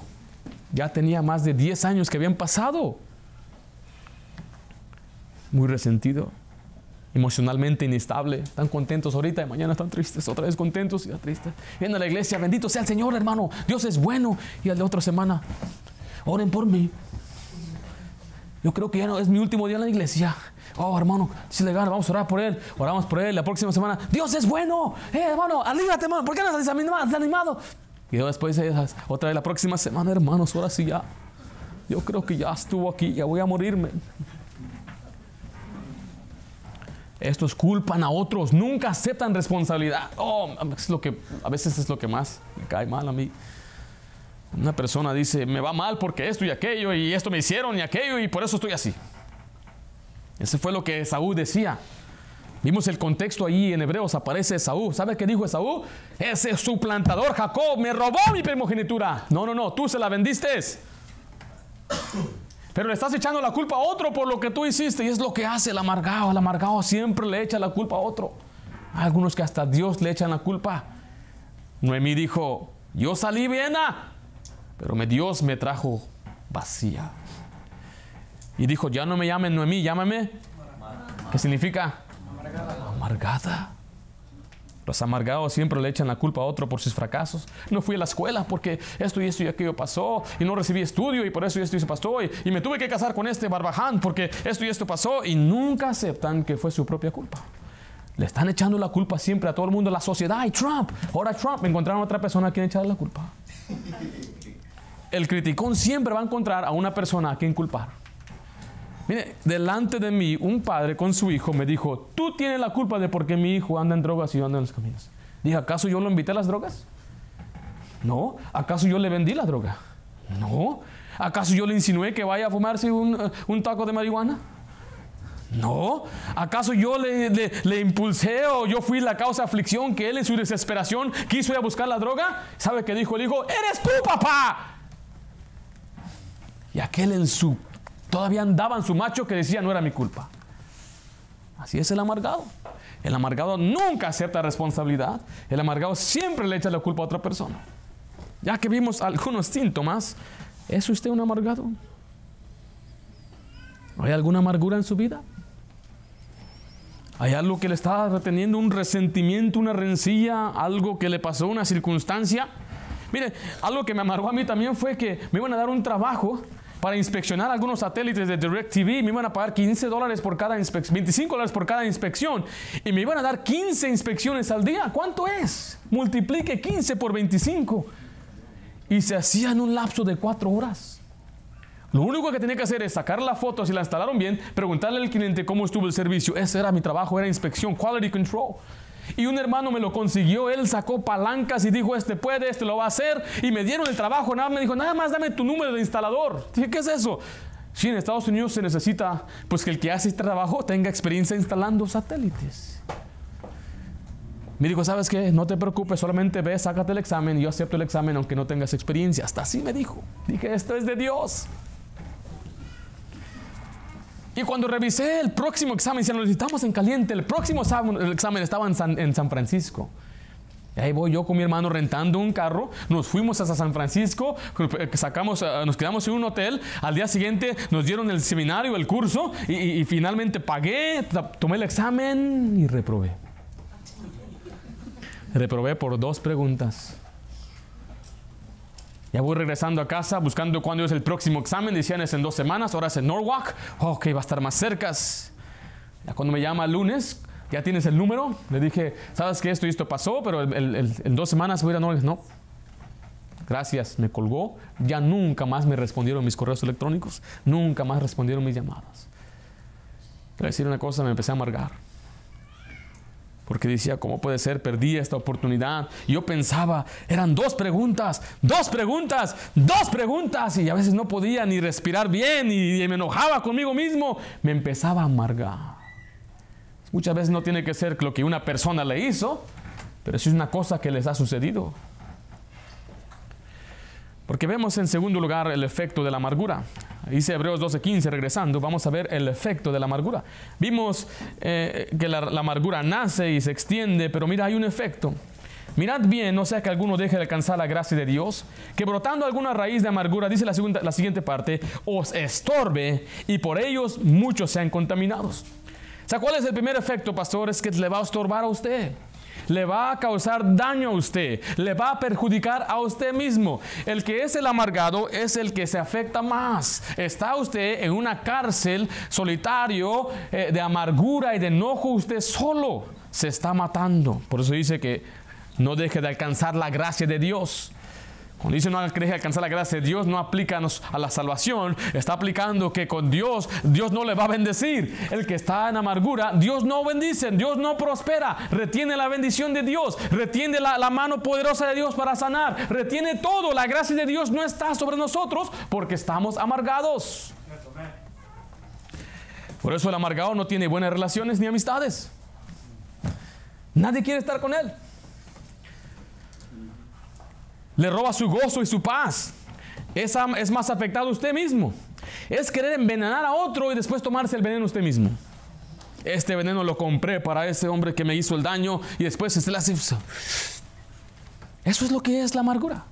Ya 0.73 0.91
tenía 0.91 1.23
más 1.23 1.45
de 1.45 1.55
10 1.55 1.85
años 1.87 2.11
que 2.11 2.19
habían 2.19 2.35
pasado. 2.35 2.99
Muy 5.51 5.67
resentido 5.67 6.31
emocionalmente 7.17 7.87
inestable, 7.87 8.41
están 8.41 8.69
contentos 8.69 9.15
ahorita 9.15 9.43
y 9.43 9.47
mañana 9.47 9.73
están 9.73 9.89
tristes, 9.89 10.29
otra 10.29 10.45
vez 10.45 10.55
contentos 10.55 11.07
y 11.07 11.09
ya 11.09 11.17
tristes. 11.17 11.53
Vienen 11.81 11.97
a 11.97 11.99
la 11.99 12.07
iglesia, 12.07 12.37
bendito 12.39 12.69
sea 12.69 12.83
el 12.83 12.89
Señor, 12.89 13.15
hermano, 13.15 13.49
Dios 13.67 13.85
es 13.85 13.99
bueno. 13.99 14.37
Y 14.63 14.69
al 14.69 14.77
de 14.77 14.85
otra 14.85 15.01
semana, 15.01 15.43
oren 16.27 16.51
por 16.51 16.67
mí. 16.67 16.91
Yo 18.63 18.73
creo 18.73 18.91
que 18.91 18.99
ya 18.99 19.07
no 19.07 19.19
es 19.19 19.29
mi 19.29 19.39
último 19.39 19.67
día 19.67 19.77
en 19.77 19.83
la 19.83 19.89
iglesia. 19.89 20.37
Oh, 20.77 20.99
hermano, 20.99 21.31
si 21.49 21.65
le 21.65 21.73
gana, 21.73 21.89
vamos 21.89 22.09
a 22.11 22.13
orar 22.13 22.27
por 22.27 22.39
él. 22.39 22.59
Oramos 22.77 23.07
por 23.07 23.21
él. 23.21 23.35
La 23.35 23.45
próxima 23.45 23.73
semana, 23.73 23.99
Dios 24.11 24.35
es 24.35 24.47
bueno. 24.47 24.95
Eh, 25.13 25.23
hermano, 25.31 25.63
alígrate, 25.63 26.05
hermano. 26.05 26.25
¿Por 26.25 26.35
qué 26.35 26.43
no 26.43 26.59
estás 26.59 26.67
desanimado? 27.07 27.59
Y 28.11 28.19
después, 28.19 28.61
otra 29.09 29.29
vez 29.29 29.35
la 29.35 29.43
próxima 29.43 29.79
semana, 29.79 30.11
hermanos, 30.11 30.55
ahora 30.55 30.69
sí 30.69 30.85
ya. 30.85 31.03
Yo 31.89 32.01
creo 32.01 32.27
que 32.27 32.37
ya 32.37 32.53
estuvo 32.53 32.91
aquí, 32.91 33.15
ya 33.15 33.25
voy 33.25 33.41
a 33.41 33.47
morirme. 33.47 33.91
Estos 37.19 37.55
culpan 37.55 38.03
a 38.03 38.11
otros, 38.11 38.53
nunca 38.53 38.91
aceptan 38.91 39.35
responsabilidad. 39.35 40.11
Oh, 40.17 40.55
es 40.77 40.91
lo 40.91 41.01
que, 41.01 41.19
a 41.43 41.49
veces 41.49 41.79
es 41.79 41.89
lo 41.89 41.99
que 41.99 42.07
más 42.07 42.41
me 42.57 42.67
cae 42.67 42.87
mal 42.87 43.09
a 43.09 43.13
mí. 43.13 43.31
Una 44.57 44.75
persona 44.75 45.13
dice, 45.15 45.47
me 45.47 45.61
va 45.61 45.73
mal 45.73 45.99
porque 45.99 46.29
esto 46.29 46.45
y 46.45 46.51
aquello, 46.51 46.93
y 46.93 47.15
esto 47.15 47.31
me 47.31 47.39
hicieron 47.39 47.77
y 47.79 47.81
aquello, 47.81 48.19
y 48.19 48.29
por 48.29 48.43
eso 48.43 48.57
estoy 48.57 48.73
así. 48.73 48.95
Ese 50.39 50.59
fue 50.59 50.73
lo 50.73 50.85
que 50.85 51.01
Esaú 51.01 51.35
decía. 51.35 51.79
Vimos 52.63 52.87
el 52.89 52.99
contexto 52.99 53.47
ahí 53.47 53.73
en 53.73 53.83
Hebreos, 53.83 54.15
aparece 54.15 54.57
Esaú. 54.57 54.93
¿Sabe 54.93 55.17
qué 55.17 55.27
dijo 55.27 55.45
Esaú? 55.45 55.85
Ese 56.19 56.57
suplantador 56.57 57.33
Jacob 57.33 57.79
me 57.79 57.93
robó 57.93 58.19
mi 58.33 58.43
primogenitura. 58.43 59.25
No, 59.31 59.47
no, 59.47 59.55
no, 59.55 59.73
tú 59.73 59.89
se 59.89 59.99
la 59.99 60.09
vendiste. 60.09 60.49
Pero 62.77 62.89
le 62.89 62.93
estás 62.93 63.15
echando 63.15 63.41
la 63.41 63.53
culpa 63.53 63.75
a 63.77 63.79
otro 63.79 64.13
por 64.13 64.29
lo 64.29 64.39
que 64.39 64.51
tú 64.51 64.67
hiciste. 64.67 65.03
Y 65.03 65.09
es 65.09 65.19
lo 65.19 65.33
que 65.33 65.47
hace 65.47 65.71
el 65.71 65.79
amargado. 65.79 66.31
El 66.31 66.37
amargado 66.37 66.83
siempre 66.83 67.27
le 67.27 67.41
echa 67.41 67.59
la 67.59 67.71
culpa 67.71 67.97
a 67.97 68.01
otro. 68.01 68.35
Hay 68.93 69.07
algunos 69.07 69.35
que 69.35 69.43
hasta 69.43 69.65
Dios 69.65 70.03
le 70.03 70.11
echan 70.11 70.29
la 70.29 70.41
culpa. 70.41 70.85
Noemí 71.81 72.15
dijo, 72.15 72.71
yo 72.93 73.17
salí 73.17 73.49
bien, 73.49 73.73
pero 74.77 74.95
Dios 75.07 75.43
me 75.43 75.57
trajo 75.57 76.03
vacía. 76.51 77.13
Y 78.59 78.67
dijo, 78.67 78.91
ya 78.91 79.07
no 79.07 79.17
me 79.17 79.27
llamen 79.27 79.55
Noemí, 79.55 79.83
llámame. 79.83 80.33
¿Qué 81.33 81.39
significa? 81.39 82.01
Amargada. 82.29 82.89
Amargada. 82.91 83.76
Los 84.87 85.03
amargados 85.03 85.53
siempre 85.53 85.81
le 85.81 85.89
echan 85.89 86.07
la 86.07 86.17
culpa 86.17 86.41
a 86.41 86.45
otro 86.45 86.69
por 86.69 86.81
sus 86.81 86.95
fracasos. 86.95 87.47
No 87.71 87.83
fui 87.83 87.97
a 87.97 87.99
la 87.99 88.05
escuela 88.05 88.45
porque 88.45 88.79
esto 88.99 89.21
y 89.21 89.27
esto 89.27 89.43
y 89.43 89.49
aquello 89.49 89.75
pasó 89.75 90.23
y 90.39 90.45
no 90.45 90.55
recibí 90.55 90.81
estudio 90.81 91.27
y 91.27 91.31
por 91.31 91.45
eso 91.45 91.59
y 91.59 91.63
esto 91.63 91.77
y 91.77 91.79
eso 91.79 91.87
pasó 91.87 92.23
y, 92.23 92.51
me 92.51 92.61
tuve 92.61 92.79
que 92.79 92.89
casar 92.89 93.13
con 93.13 93.27
este 93.27 93.49
barbaján 93.49 94.01
porque 94.01 94.31
esto 94.45 94.65
y 94.65 94.69
esto 94.69 94.87
pasó 94.87 95.25
y 95.25 95.35
nunca 95.35 95.91
aceptan 95.91 96.45
que 96.45 96.57
fue 96.57 96.71
su 96.71 96.87
propia 96.87 97.11
culpa. 97.11 97.39
Le 98.17 98.25
están 98.25 98.49
echando 98.49 98.79
la 98.79 98.89
culpa 98.89 99.19
siempre 99.19 99.51
a 99.51 99.55
todo 99.55 99.67
el 99.67 99.73
mundo, 99.73 99.91
la 99.91 100.01
sociedad 100.01 100.47
y 100.47 100.51
Trump. 100.51 100.91
Ahora 101.13 101.35
Trump 101.35 101.65
encontraron 101.65 102.01
a 102.01 102.05
otra 102.05 102.21
persona 102.21 102.47
a 102.47 102.51
quien 102.53 102.67
echarle 102.67 102.89
la 102.89 102.95
culpa. 102.95 103.29
El 105.11 105.29
criticón 105.29 105.75
siempre 105.75 106.15
va 106.15 106.21
a 106.21 106.23
encontrar 106.23 106.65
a 106.65 106.71
una 106.71 106.95
persona 106.95 107.33
a 107.33 107.37
quien 107.37 107.53
culpar. 107.53 108.06
Mire, 109.09 109.37
delante 109.45 109.99
de 109.99 110.11
mí 110.11 110.37
un 110.41 110.63
padre 110.63 110.97
con 110.97 111.15
su 111.15 111.31
hijo 111.31 111.53
me 111.53 111.65
dijo, 111.65 112.11
tú 112.15 112.35
tienes 112.37 112.59
la 112.59 112.71
culpa 112.71 112.99
de 112.99 113.09
por 113.09 113.27
qué 113.27 113.37
mi 113.37 113.55
hijo 113.55 113.79
anda 113.79 113.95
en 113.95 114.03
drogas 114.03 114.35
y 114.35 114.41
anda 114.41 114.59
en 114.59 114.65
los 114.65 114.73
caminos. 114.73 115.11
Dije, 115.45 115.57
¿acaso 115.57 115.89
yo 115.89 116.01
lo 116.01 116.11
invité 116.11 116.33
a 116.33 116.35
las 116.35 116.49
drogas? 116.49 116.87
No. 118.03 118.37
¿Acaso 118.53 118.87
yo 118.89 118.99
le 118.99 119.09
vendí 119.09 119.35
la 119.35 119.45
droga? 119.45 119.77
No. 120.41 120.81
¿Acaso 121.19 121.55
yo 121.55 121.67
le 121.67 121.75
insinué 121.75 122.13
que 122.13 122.25
vaya 122.25 122.49
a 122.49 122.51
fumarse 122.51 122.91
un, 122.91 123.31
un 123.47 123.63
taco 123.63 123.87
de 123.87 123.93
marihuana? 123.93 124.39
No. 125.53 126.05
¿Acaso 126.35 126.73
yo 126.73 126.99
le, 126.99 127.31
le, 127.31 127.81
impulsé 127.81 128.47
o 128.47 128.67
yo 128.67 128.81
fui 128.83 129.01
la 129.01 129.17
causa 129.17 129.43
de 129.43 129.47
aflicción 129.47 129.95
que 129.95 130.11
él 130.11 130.19
en 130.19 130.25
su 130.25 130.37
desesperación 130.37 131.13
quiso 131.29 131.53
ir 131.53 131.59
a 131.59 131.61
buscar 131.61 131.87
la 131.87 131.99
droga? 131.99 132.43
¿Sabe 132.57 132.85
qué 132.85 132.95
dijo 132.95 133.17
el 133.17 133.23
hijo? 133.23 133.45
¡Eres 133.45 133.81
tú, 133.83 133.91
papá! 134.05 134.75
Y 136.75 136.81
aquel 136.81 137.13
en 137.13 137.27
su 137.27 137.57
Todavía 138.11 138.43
andaban 138.43 138.83
su 138.83 138.95
macho 138.95 139.27
que 139.27 139.35
decía 139.35 139.61
no 139.63 139.71
era 139.71 139.81
mi 139.81 139.91
culpa. 139.91 140.29
Así 141.59 141.79
es 141.79 141.91
el 141.91 141.99
amargado. 141.99 142.45
El 143.03 143.15
amargado 143.15 143.57
nunca 143.57 144.09
acepta 144.09 144.43
responsabilidad. 144.43 145.21
El 145.49 145.61
amargado 145.61 145.95
siempre 145.95 146.47
le 146.47 146.57
echa 146.57 146.71
la 146.71 146.81
culpa 146.81 147.03
a 147.03 147.07
otra 147.07 147.23
persona. 147.23 147.59
Ya 148.43 148.59
que 148.59 148.69
vimos 148.69 149.01
algunos 149.03 149.47
síntomas, 149.47 150.17
¿es 150.69 150.89
usted 150.89 151.11
un 151.11 151.21
amargado? 151.21 151.65
¿Hay 153.99 154.13
alguna 154.13 154.41
amargura 154.41 154.77
en 154.77 154.85
su 154.85 154.95
vida? 154.95 155.23
¿Hay 157.19 157.33
algo 157.33 157.59
que 157.59 157.69
le 157.69 157.75
está 157.75 158.09
reteniendo, 158.11 158.59
un 158.59 158.71
resentimiento, 158.71 159.59
una 159.59 159.73
rencilla, 159.73 160.51
algo 160.51 160.99
que 160.99 161.09
le 161.09 161.19
pasó, 161.19 161.49
una 161.49 161.65
circunstancia? 161.65 162.49
Mire, 163.11 163.33
algo 163.63 163.85
que 163.85 163.95
me 163.95 164.03
amargó 164.03 164.29
a 164.29 164.33
mí 164.33 164.45
también 164.45 164.77
fue 164.77 164.99
que 164.99 165.21
me 165.33 165.39
iban 165.39 165.53
a 165.55 165.57
dar 165.57 165.71
un 165.71 165.83
trabajo 165.83 166.43
para 166.81 166.97
inspeccionar 166.97 167.51
algunos 167.51 167.81
satélites 167.81 168.29
de 168.29 168.37
DirecTV. 168.37 169.03
Me 169.03 169.11
iban 169.11 169.25
a 169.25 169.33
pagar 169.33 169.55
15 169.55 169.87
dólares 169.87 170.21
por 170.21 170.37
cada 170.37 170.59
inspección, 170.59 170.95
25 170.95 171.35
dólares 171.35 171.53
por 171.53 171.67
cada 171.67 171.85
inspección. 171.85 172.45
Y 172.85 172.93
me 172.93 173.01
iban 173.01 173.19
a 173.19 173.23
dar 173.23 173.43
15 173.43 173.89
inspecciones 173.89 174.51
al 174.51 174.65
día. 174.65 174.91
¿Cuánto 174.93 175.27
es? 175.27 175.79
Multiplique 175.91 176.61
15 176.61 176.97
por 176.97 177.13
25. 177.13 177.87
Y 178.89 179.01
se 179.01 179.17
hacía 179.17 179.53
en 179.53 179.61
un 179.61 179.75
lapso 179.75 180.05
de 180.05 180.17
4 180.17 180.51
horas. 180.51 181.01
Lo 181.93 182.03
único 182.03 182.31
que 182.31 182.39
tenía 182.39 182.57
que 182.57 182.63
hacer 182.63 182.83
es 182.83 182.93
sacar 182.93 183.23
la 183.23 183.35
foto, 183.35 183.65
si 183.65 183.73
la 183.73 183.81
instalaron 183.81 184.19
bien, 184.19 184.39
preguntarle 184.55 185.01
al 185.01 185.09
cliente 185.09 185.47
cómo 185.47 185.65
estuvo 185.65 185.87
el 185.87 185.93
servicio. 185.93 186.37
Ese 186.37 186.59
era 186.59 186.71
mi 186.71 186.81
trabajo, 186.81 187.19
era 187.19 187.27
inspección, 187.27 187.75
quality 187.75 188.11
control. 188.11 188.57
Y 189.17 189.27
un 189.27 189.39
hermano 189.39 189.71
me 189.71 189.81
lo 189.81 189.93
consiguió, 189.93 190.51
él 190.51 190.67
sacó 190.67 191.05
palancas 191.05 191.65
y 191.65 191.71
dijo, 191.71 191.95
este 191.95 192.17
puede, 192.17 192.49
este 192.49 192.65
lo 192.65 192.77
va 192.77 192.85
a 192.85 192.89
hacer. 192.89 193.23
Y 193.43 193.53
me 193.53 193.65
dieron 193.65 193.87
el 193.87 193.97
trabajo, 193.97 194.35
nada, 194.35 194.49
me 194.49 194.61
dijo, 194.61 194.75
nada 194.75 194.95
más 194.95 195.13
dame 195.13 195.31
tu 195.31 195.45
número 195.45 195.73
de 195.73 195.81
instalador. 195.81 196.47
Dije, 196.55 196.71
¿qué 196.71 196.79
es 196.79 196.89
eso? 196.89 197.19
Sí, 197.73 197.89
en 197.89 197.97
Estados 197.97 198.27
Unidos 198.27 198.53
se 198.53 198.63
necesita, 198.63 199.27
pues 199.49 199.65
que 199.65 199.71
el 199.71 199.79
que 199.79 199.93
hace 199.93 200.09
este 200.09 200.23
trabajo 200.23 200.65
tenga 200.65 200.89
experiencia 200.89 201.37
instalando 201.37 201.87
satélites. 201.87 202.81
Me 204.59 204.69
dijo, 204.69 204.83
¿sabes 204.83 205.11
qué? 205.11 205.31
No 205.33 205.47
te 205.47 205.57
preocupes, 205.59 206.01
solamente 206.01 206.41
ve, 206.41 206.59
sácate 206.59 206.93
el 206.93 206.99
examen 206.99 207.39
yo 207.39 207.51
acepto 207.51 207.77
el 207.77 207.83
examen 207.83 208.17
aunque 208.17 208.35
no 208.35 208.47
tengas 208.47 208.73
experiencia. 208.73 209.25
Hasta 209.25 209.43
así 209.43 209.61
me 209.61 209.75
dijo. 209.75 210.03
Dije, 210.27 210.55
esto 210.55 210.75
es 210.75 210.87
de 210.87 210.97
Dios. 210.97 211.47
Y 214.37 214.43
cuando 214.43 214.69
revisé 214.69 215.21
el 215.21 215.33
próximo 215.33 215.73
examen, 215.73 216.05
si 216.05 216.13
lo 216.13 216.19
necesitamos 216.19 216.63
en 216.63 216.71
caliente, 216.71 217.15
el 217.15 217.25
próximo 217.25 217.63
examen 217.63 218.43
estaba 218.43 218.67
en 218.67 218.75
San, 218.75 218.99
en 218.99 219.15
San 219.15 219.31
Francisco. 219.31 219.89
Y 220.77 220.81
ahí 220.81 220.93
voy 220.93 221.11
yo 221.11 221.25
con 221.25 221.39
mi 221.39 221.43
hermano 221.43 221.71
rentando 221.71 222.19
un 222.19 222.35
carro, 222.35 222.71
nos 222.91 223.07
fuimos 223.07 223.41
hasta 223.41 223.55
San 223.55 223.73
Francisco, 223.73 224.37
sacamos, 224.93 225.41
eh, 225.41 225.47
nos 225.65 225.79
quedamos 225.79 226.07
en 226.07 226.13
un 226.13 226.25
hotel, 226.25 226.61
al 226.83 226.95
día 226.95 227.09
siguiente 227.09 227.57
nos 227.71 227.87
dieron 227.87 228.11
el 228.11 228.21
seminario, 228.21 228.77
el 228.77 228.87
curso, 228.87 229.33
y, 229.49 229.55
y 229.55 229.85
finalmente 229.87 230.39
pagué, 230.39 231.03
tomé 231.39 231.57
el 231.57 231.63
examen 231.63 232.59
y 232.59 232.67
reprobé. 232.67 233.13
Reprobé 235.33 235.77
por 235.77 235.99
dos 235.99 236.21
preguntas. 236.21 236.99
Ya 239.17 239.23
voy 239.23 239.35
regresando 239.35 239.81
a 239.81 239.89
casa 239.89 240.19
buscando 240.19 240.61
cuándo 240.61 240.85
es 240.85 240.93
el 240.93 241.03
próximo 241.03 241.41
examen. 241.41 241.73
Decían 241.75 242.03
es 242.03 242.13
en 242.13 242.21
dos 242.21 242.35
semanas, 242.35 242.75
ahora 242.75 242.89
es 242.89 242.99
en 242.99 243.07
Norwalk. 243.07 243.55
Ok, 243.79 244.09
va 244.09 244.19
a 244.19 244.21
estar 244.21 244.43
más 244.43 244.55
cerca. 244.55 244.93
Ya 246.05 246.13
cuando 246.13 246.33
me 246.33 246.41
llama 246.43 246.67
el 246.67 246.73
lunes, 246.73 247.23
ya 247.51 247.63
tienes 247.63 247.87
el 247.87 247.97
número. 247.97 248.37
Le 248.51 248.61
dije, 248.61 248.95
sabes 249.15 249.41
que 249.41 249.51
esto 249.51 249.65
y 249.65 249.71
esto 249.71 249.89
pasó, 249.89 250.23
pero 250.23 250.43
en 250.43 251.17
dos 251.17 251.31
semanas 251.31 251.63
voy 251.63 251.71
a 251.71 251.73
ir 251.73 251.77
a 251.79 251.81
Norwalk. 251.81 252.05
No. 252.05 252.21
Gracias, 253.49 253.99
me 253.99 254.11
colgó. 254.11 254.59
Ya 254.81 255.01
nunca 255.01 255.47
más 255.47 255.65
me 255.65 255.77
respondieron 255.77 256.23
mis 256.23 256.37
correos 256.37 256.63
electrónicos. 256.63 257.23
Nunca 257.47 257.85
más 257.85 258.03
respondieron 258.03 258.45
mis 258.45 258.55
llamadas. 258.55 259.09
Para 260.37 260.49
decir 260.49 260.67
una 260.67 260.79
cosa, 260.79 261.03
me 261.03 261.09
empecé 261.09 261.33
a 261.33 261.37
amargar. 261.37 261.71
Porque 263.47 263.69
decía, 263.69 263.99
¿cómo 263.99 264.21
puede 264.21 264.39
ser? 264.39 264.61
Perdí 264.61 264.97
esta 264.97 265.17
oportunidad. 265.17 265.89
Y 266.09 266.15
yo 266.15 266.27
pensaba, 266.27 266.85
eran 267.09 267.35
dos 267.35 267.55
preguntas, 267.55 268.21
dos 268.43 268.69
preguntas, 268.69 269.37
dos 269.55 269.89
preguntas. 269.89 270.59
Y 270.59 270.69
a 270.69 270.75
veces 270.75 270.93
no 270.93 271.07
podía 271.07 271.47
ni 271.47 271.61
respirar 271.61 272.09
bien 272.09 272.51
y, 272.51 272.87
me 272.89 272.97
enojaba 272.97 273.43
conmigo 273.43 273.73
mismo. 273.73 274.19
Me 274.43 274.51
empezaba 274.51 275.03
a 275.03 275.05
amargar. 275.05 275.77
Muchas 276.91 277.15
veces 277.15 277.31
no 277.31 277.43
tiene 277.43 277.63
que 277.63 277.73
ser 277.73 278.03
lo 278.03 278.13
que 278.13 278.25
una 278.25 278.45
persona 278.45 278.85
le 278.85 279.07
hizo, 279.07 279.45
pero 280.03 280.19
sí 280.19 280.29
es 280.29 280.35
una 280.35 280.51
cosa 280.51 280.81
que 280.81 280.91
les 280.91 281.07
ha 281.07 281.15
sucedido. 281.15 281.73
Porque 284.27 284.49
vemos 284.49 284.77
en 284.79 284.89
segundo 284.89 285.21
lugar 285.21 285.51
el 285.53 285.63
efecto 285.63 286.03
de 286.03 286.11
la 286.11 286.17
amargura. 286.17 286.65
Dice 287.09 287.35
Hebreos 287.35 287.61
12:15, 287.61 288.11
regresando, 288.11 288.61
vamos 288.61 288.85
a 288.87 288.91
ver 288.91 289.09
el 289.13 289.29
efecto 289.29 289.71
de 289.71 289.79
la 289.79 289.87
amargura. 289.87 290.25
Vimos 290.59 291.07
eh, 291.41 291.89
que 291.97 292.09
la, 292.09 292.19
amargura 292.19 292.83
nace 292.83 293.31
y 293.31 293.41
se 293.41 293.53
extiende, 293.53 294.11
pero 294.11 294.27
mira, 294.27 294.47
hay 294.47 294.55
un 294.55 294.65
efecto. 294.65 295.15
Mirad 295.77 296.01
bien, 296.07 296.35
no 296.35 296.45
sea 296.45 296.63
que 296.63 296.71
alguno 296.71 296.97
deje 296.97 297.17
de 297.17 297.23
alcanzar 297.23 297.59
la 297.59 297.67
gracia 297.67 297.97
de 297.97 298.07
Dios, 298.07 298.45
que 298.75 298.85
brotando 298.85 299.27
alguna 299.27 299.53
raíz 299.53 299.83
de 299.83 299.91
amargura, 299.91 300.29
dice 300.29 300.45
la, 300.45 300.55
segunda, 300.55 300.81
la 300.83 300.91
siguiente 300.91 301.23
parte, 301.23 301.61
os 301.85 302.15
estorbe 302.15 303.05
y 303.27 303.39
por 303.39 303.61
ellos 303.61 303.99
muchos 303.99 304.51
sean 304.51 304.71
contaminados. 304.71 305.45
O 306.07 306.09
sea, 306.09 306.19
¿cuál 306.19 306.37
es 306.37 306.45
el 306.45 306.55
primer 306.55 306.77
efecto, 306.77 307.15
pastor? 307.15 307.51
Es 307.51 307.61
que 307.61 307.71
le 307.71 307.89
va 307.89 307.99
a 307.99 308.03
estorbar 308.03 308.45
a 308.45 308.49
usted 308.49 308.93
le 309.49 309.65
va 309.65 309.93
a 309.93 309.99
causar 309.99 310.55
daño 310.57 310.91
a 310.91 310.93
usted, 310.93 311.41
le 311.57 311.75
va 311.75 311.93
a 311.93 312.01
perjudicar 312.01 312.67
a 312.69 312.81
usted 312.81 313.13
mismo. 313.13 313.61
El 313.85 314.05
que 314.05 314.23
es 314.23 314.37
el 314.37 314.47
amargado 314.47 315.09
es 315.09 315.37
el 315.37 315.53
que 315.53 315.67
se 315.67 315.79
afecta 315.79 316.23
más. 316.23 316.83
Está 316.97 317.37
usted 317.37 317.83
en 317.83 317.93
una 317.93 318.21
cárcel 318.21 318.89
solitario 319.09 320.09
eh, 320.31 320.51
de 320.53 320.61
amargura 320.61 321.35
y 321.35 321.39
de 321.39 321.49
enojo, 321.49 321.91
usted 321.91 322.21
solo 322.21 322.85
se 323.11 323.29
está 323.29 323.55
matando. 323.55 324.21
Por 324.29 324.41
eso 324.41 324.53
dice 324.53 324.81
que 324.81 325.03
no 325.59 325.75
deje 325.75 326.01
de 326.01 326.09
alcanzar 326.09 326.55
la 326.55 326.71
gracia 326.71 327.07
de 327.07 327.19
Dios. 327.19 327.73
Cuando 328.39 328.55
dice 328.55 328.69
no 328.69 328.87
que 328.93 329.13
alcanzar 329.13 329.41
la 329.41 329.49
gracia 329.49 329.81
Dios, 329.81 330.07
no 330.07 330.19
aplica 330.19 330.61
a 330.93 330.99
la 330.99 331.09
salvación, 331.09 331.75
está 331.95 332.13
aplicando 332.13 332.71
que 332.71 332.87
con 332.87 333.11
Dios, 333.11 333.49
Dios 333.63 333.93
no 333.93 334.05
le 334.05 334.15
va 334.15 334.25
a 334.25 334.29
bendecir. 334.29 334.95
El 335.11 335.27
que 335.27 335.35
está 335.35 335.71
en 335.71 335.79
amargura, 335.79 336.33
Dios 336.35 336.63
no 336.63 336.85
bendice, 336.85 337.31
Dios 337.31 337.57
no 337.57 337.79
prospera, 337.79 338.37
retiene 338.51 338.97
la 338.97 339.09
bendición 339.09 339.55
de 339.55 339.63
Dios, 339.63 339.97
retiene 340.11 340.61
la 340.61 340.91
mano 340.91 341.23
poderosa 341.23 341.67
de 341.69 341.77
Dios 341.77 341.95
para 341.95 342.15
sanar, 342.15 342.67
retiene 342.69 343.17
todo. 343.17 343.53
La 343.53 343.67
gracia 343.67 343.97
de 343.97 344.05
Dios 344.05 344.31
no 344.31 344.45
está 344.45 344.75
sobre 344.75 344.99
nosotros 344.99 345.51
porque 345.71 345.95
estamos 345.95 346.37
amargados. 346.37 347.33
Por 349.63 349.73
eso 349.73 349.89
el 349.89 349.95
amargado 349.95 350.35
no 350.35 350.47
tiene 350.47 350.67
buenas 350.67 350.93
relaciones 350.93 351.41
ni 351.41 351.47
amistades. 351.47 352.11
Nadie 353.75 354.03
quiere 354.03 354.21
estar 354.21 354.41
con 354.41 354.53
él 354.53 354.73
le 357.77 357.91
roba 357.91 358.13
su 358.13 358.29
gozo 358.29 358.63
y 358.63 358.67
su 358.67 358.81
paz. 358.81 359.33
Es, 359.95 360.17
es 360.37 360.51
más 360.51 360.71
afectado 360.71 361.09
usted 361.09 361.33
mismo. 361.33 361.73
Es 362.29 362.51
querer 362.51 362.75
envenenar 362.75 363.25
a 363.25 363.33
otro 363.33 363.73
y 363.73 363.75
después 363.75 364.03
tomarse 364.03 364.37
el 364.37 364.43
veneno 364.43 364.65
usted 364.65 364.83
mismo. 364.83 365.11
Este 366.05 366.37
veneno 366.37 366.63
lo 366.63 366.77
compré 366.77 367.21
para 367.21 367.49
ese 367.49 367.69
hombre 367.69 367.95
que 367.95 368.05
me 368.05 368.15
hizo 368.15 368.37
el 368.37 368.43
daño 368.43 368.81
y 368.99 369.05
después 369.05 369.33
se 369.33 369.51
le 369.51 369.59
hace... 369.59 369.75
Eso 371.65 371.85
es 371.85 371.91
lo 371.91 372.01
que 372.01 372.23
es 372.23 372.35
la 372.35 372.43
amargura. 372.43 372.85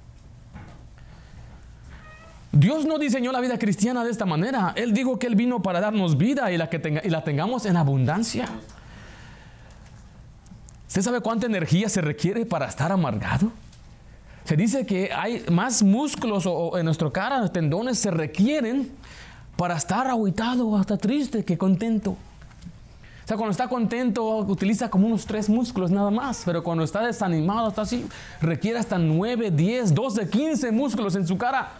Dios 2.51 2.85
no 2.85 2.99
diseñó 2.99 3.33
la 3.33 3.41
vida 3.41 3.59
cristiana 3.59 4.05
de 4.05 4.11
esta 4.11 4.27
manera. 4.27 4.73
Él 4.77 4.93
dijo 4.93 5.19
que 5.19 5.27
Él 5.27 5.35
vino 5.35 5.63
para 5.63 5.81
darnos 5.81 6.17
vida 6.19 6.51
y 6.53 6.57
la, 6.57 6.69
que 6.69 6.79
tenga, 6.79 7.01
y 7.05 7.11
la 7.11 7.23
tengamos 7.23 7.67
en 7.67 7.77
abundancia. 7.77 8.49
¿Usted 10.89 11.03
sabe 11.03 11.21
cuánta 11.21 11.47
energía 11.47 11.89
se 11.89 12.01
requiere 12.01 12.47
para 12.47 12.67
estar 12.67 12.93
amargado? 12.93 13.51
Se 14.45 14.57
dice 14.57 14.85
que 14.85 15.11
hay 15.13 15.45
más 15.51 15.83
músculos 15.83 16.45
o, 16.47 16.77
en 16.77 16.85
nuestro 16.85 17.13
cara, 17.13 17.39
los 17.39 17.53
tendones 17.53 17.99
se 17.99 18.11
requieren 18.11 18.91
para 19.57 19.77
estar 19.77 20.07
aguitado 20.07 20.77
hasta 20.77 20.99
triste 20.99 21.45
que 21.45 21.57
contento. 21.57 22.11
O 22.11 23.27
sea, 23.27 23.39
cuando 23.39 23.53
está 23.53 23.69
contento 23.69 24.23
utiliza 24.37 24.91
como 24.91 25.07
unos 25.07 25.25
tres 25.25 25.49
músculos 25.49 25.91
nada 25.91 26.11
más, 26.11 26.43
pero 26.45 26.63
cuando 26.63 26.85
está 26.85 27.01
desanimado, 27.01 27.69
está 27.69 27.83
así, 27.83 28.07
requiere 28.43 28.79
hasta 28.79 28.99
9, 28.99 29.51
10, 29.51 29.95
12, 29.95 30.29
15 30.29 30.71
músculos 30.73 31.17
en 31.17 31.27
su 31.27 31.39
cara. 31.39 31.71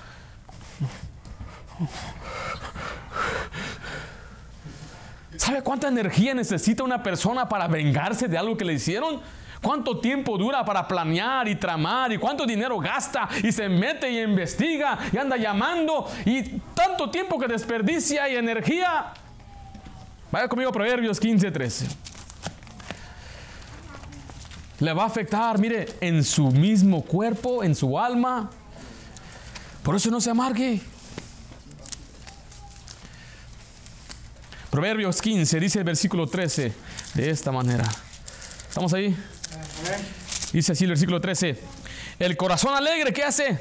¿Sabe 5.37 5.61
cuánta 5.61 5.89
energía 5.89 6.33
necesita 6.33 6.83
una 6.83 7.03
persona 7.03 7.47
para 7.47 7.69
vengarse 7.69 8.27
de 8.27 8.39
algo 8.39 8.57
que 8.57 8.65
le 8.65 8.73
hicieron? 8.73 9.21
¿Cuánto 9.65 9.97
tiempo 9.99 10.37
dura 10.37 10.63
para 10.63 10.87
planear 10.87 11.49
y 11.49 11.57
tramar? 11.57 12.13
¿Y 12.13 12.19
cuánto 12.19 12.45
dinero 12.45 12.79
gasta? 12.79 13.31
Y 13.43 13.51
se 13.51 13.67
mete 13.67 14.11
y 14.11 14.21
investiga 14.21 14.99
y 15.11 15.17
anda 15.17 15.39
llamando. 15.39 16.07
Y 16.27 16.43
tanto 16.75 17.09
tiempo 17.09 17.39
que 17.39 17.49
desperdicia 17.49 18.29
y 18.29 18.37
energía. 18.37 19.15
Vaya 20.31 20.49
conmigo 20.49 20.71
Proverbios 20.71 21.19
15, 21.19 21.51
13. 21.51 21.87
Le 24.81 24.93
va 24.93 25.05
a 25.05 25.07
afectar, 25.07 25.59
mire, 25.59 25.89
en 26.03 26.23
su 26.25 26.51
mismo 26.51 27.03
cuerpo, 27.03 27.65
en 27.65 27.75
su 27.75 27.99
alma. 27.99 28.51
Por 29.83 29.97
eso 29.97 30.11
no 30.11 30.21
se 30.21 30.29
amargue. 30.29 30.83
Proverbios 34.71 35.23
15 35.23 35.59
dice 35.59 35.79
el 35.79 35.85
versículo 35.85 36.27
13 36.27 36.71
de 37.15 37.31
esta 37.31 37.51
manera. 37.51 37.85
¿Estamos 38.69 38.93
ahí? 38.93 39.17
Dice 40.53 40.73
así 40.73 40.85
el 40.85 40.91
versículo 40.91 41.21
13. 41.21 41.59
El 42.19 42.37
corazón 42.37 42.75
alegre, 42.75 43.13
¿qué 43.13 43.25
hace? 43.25 43.59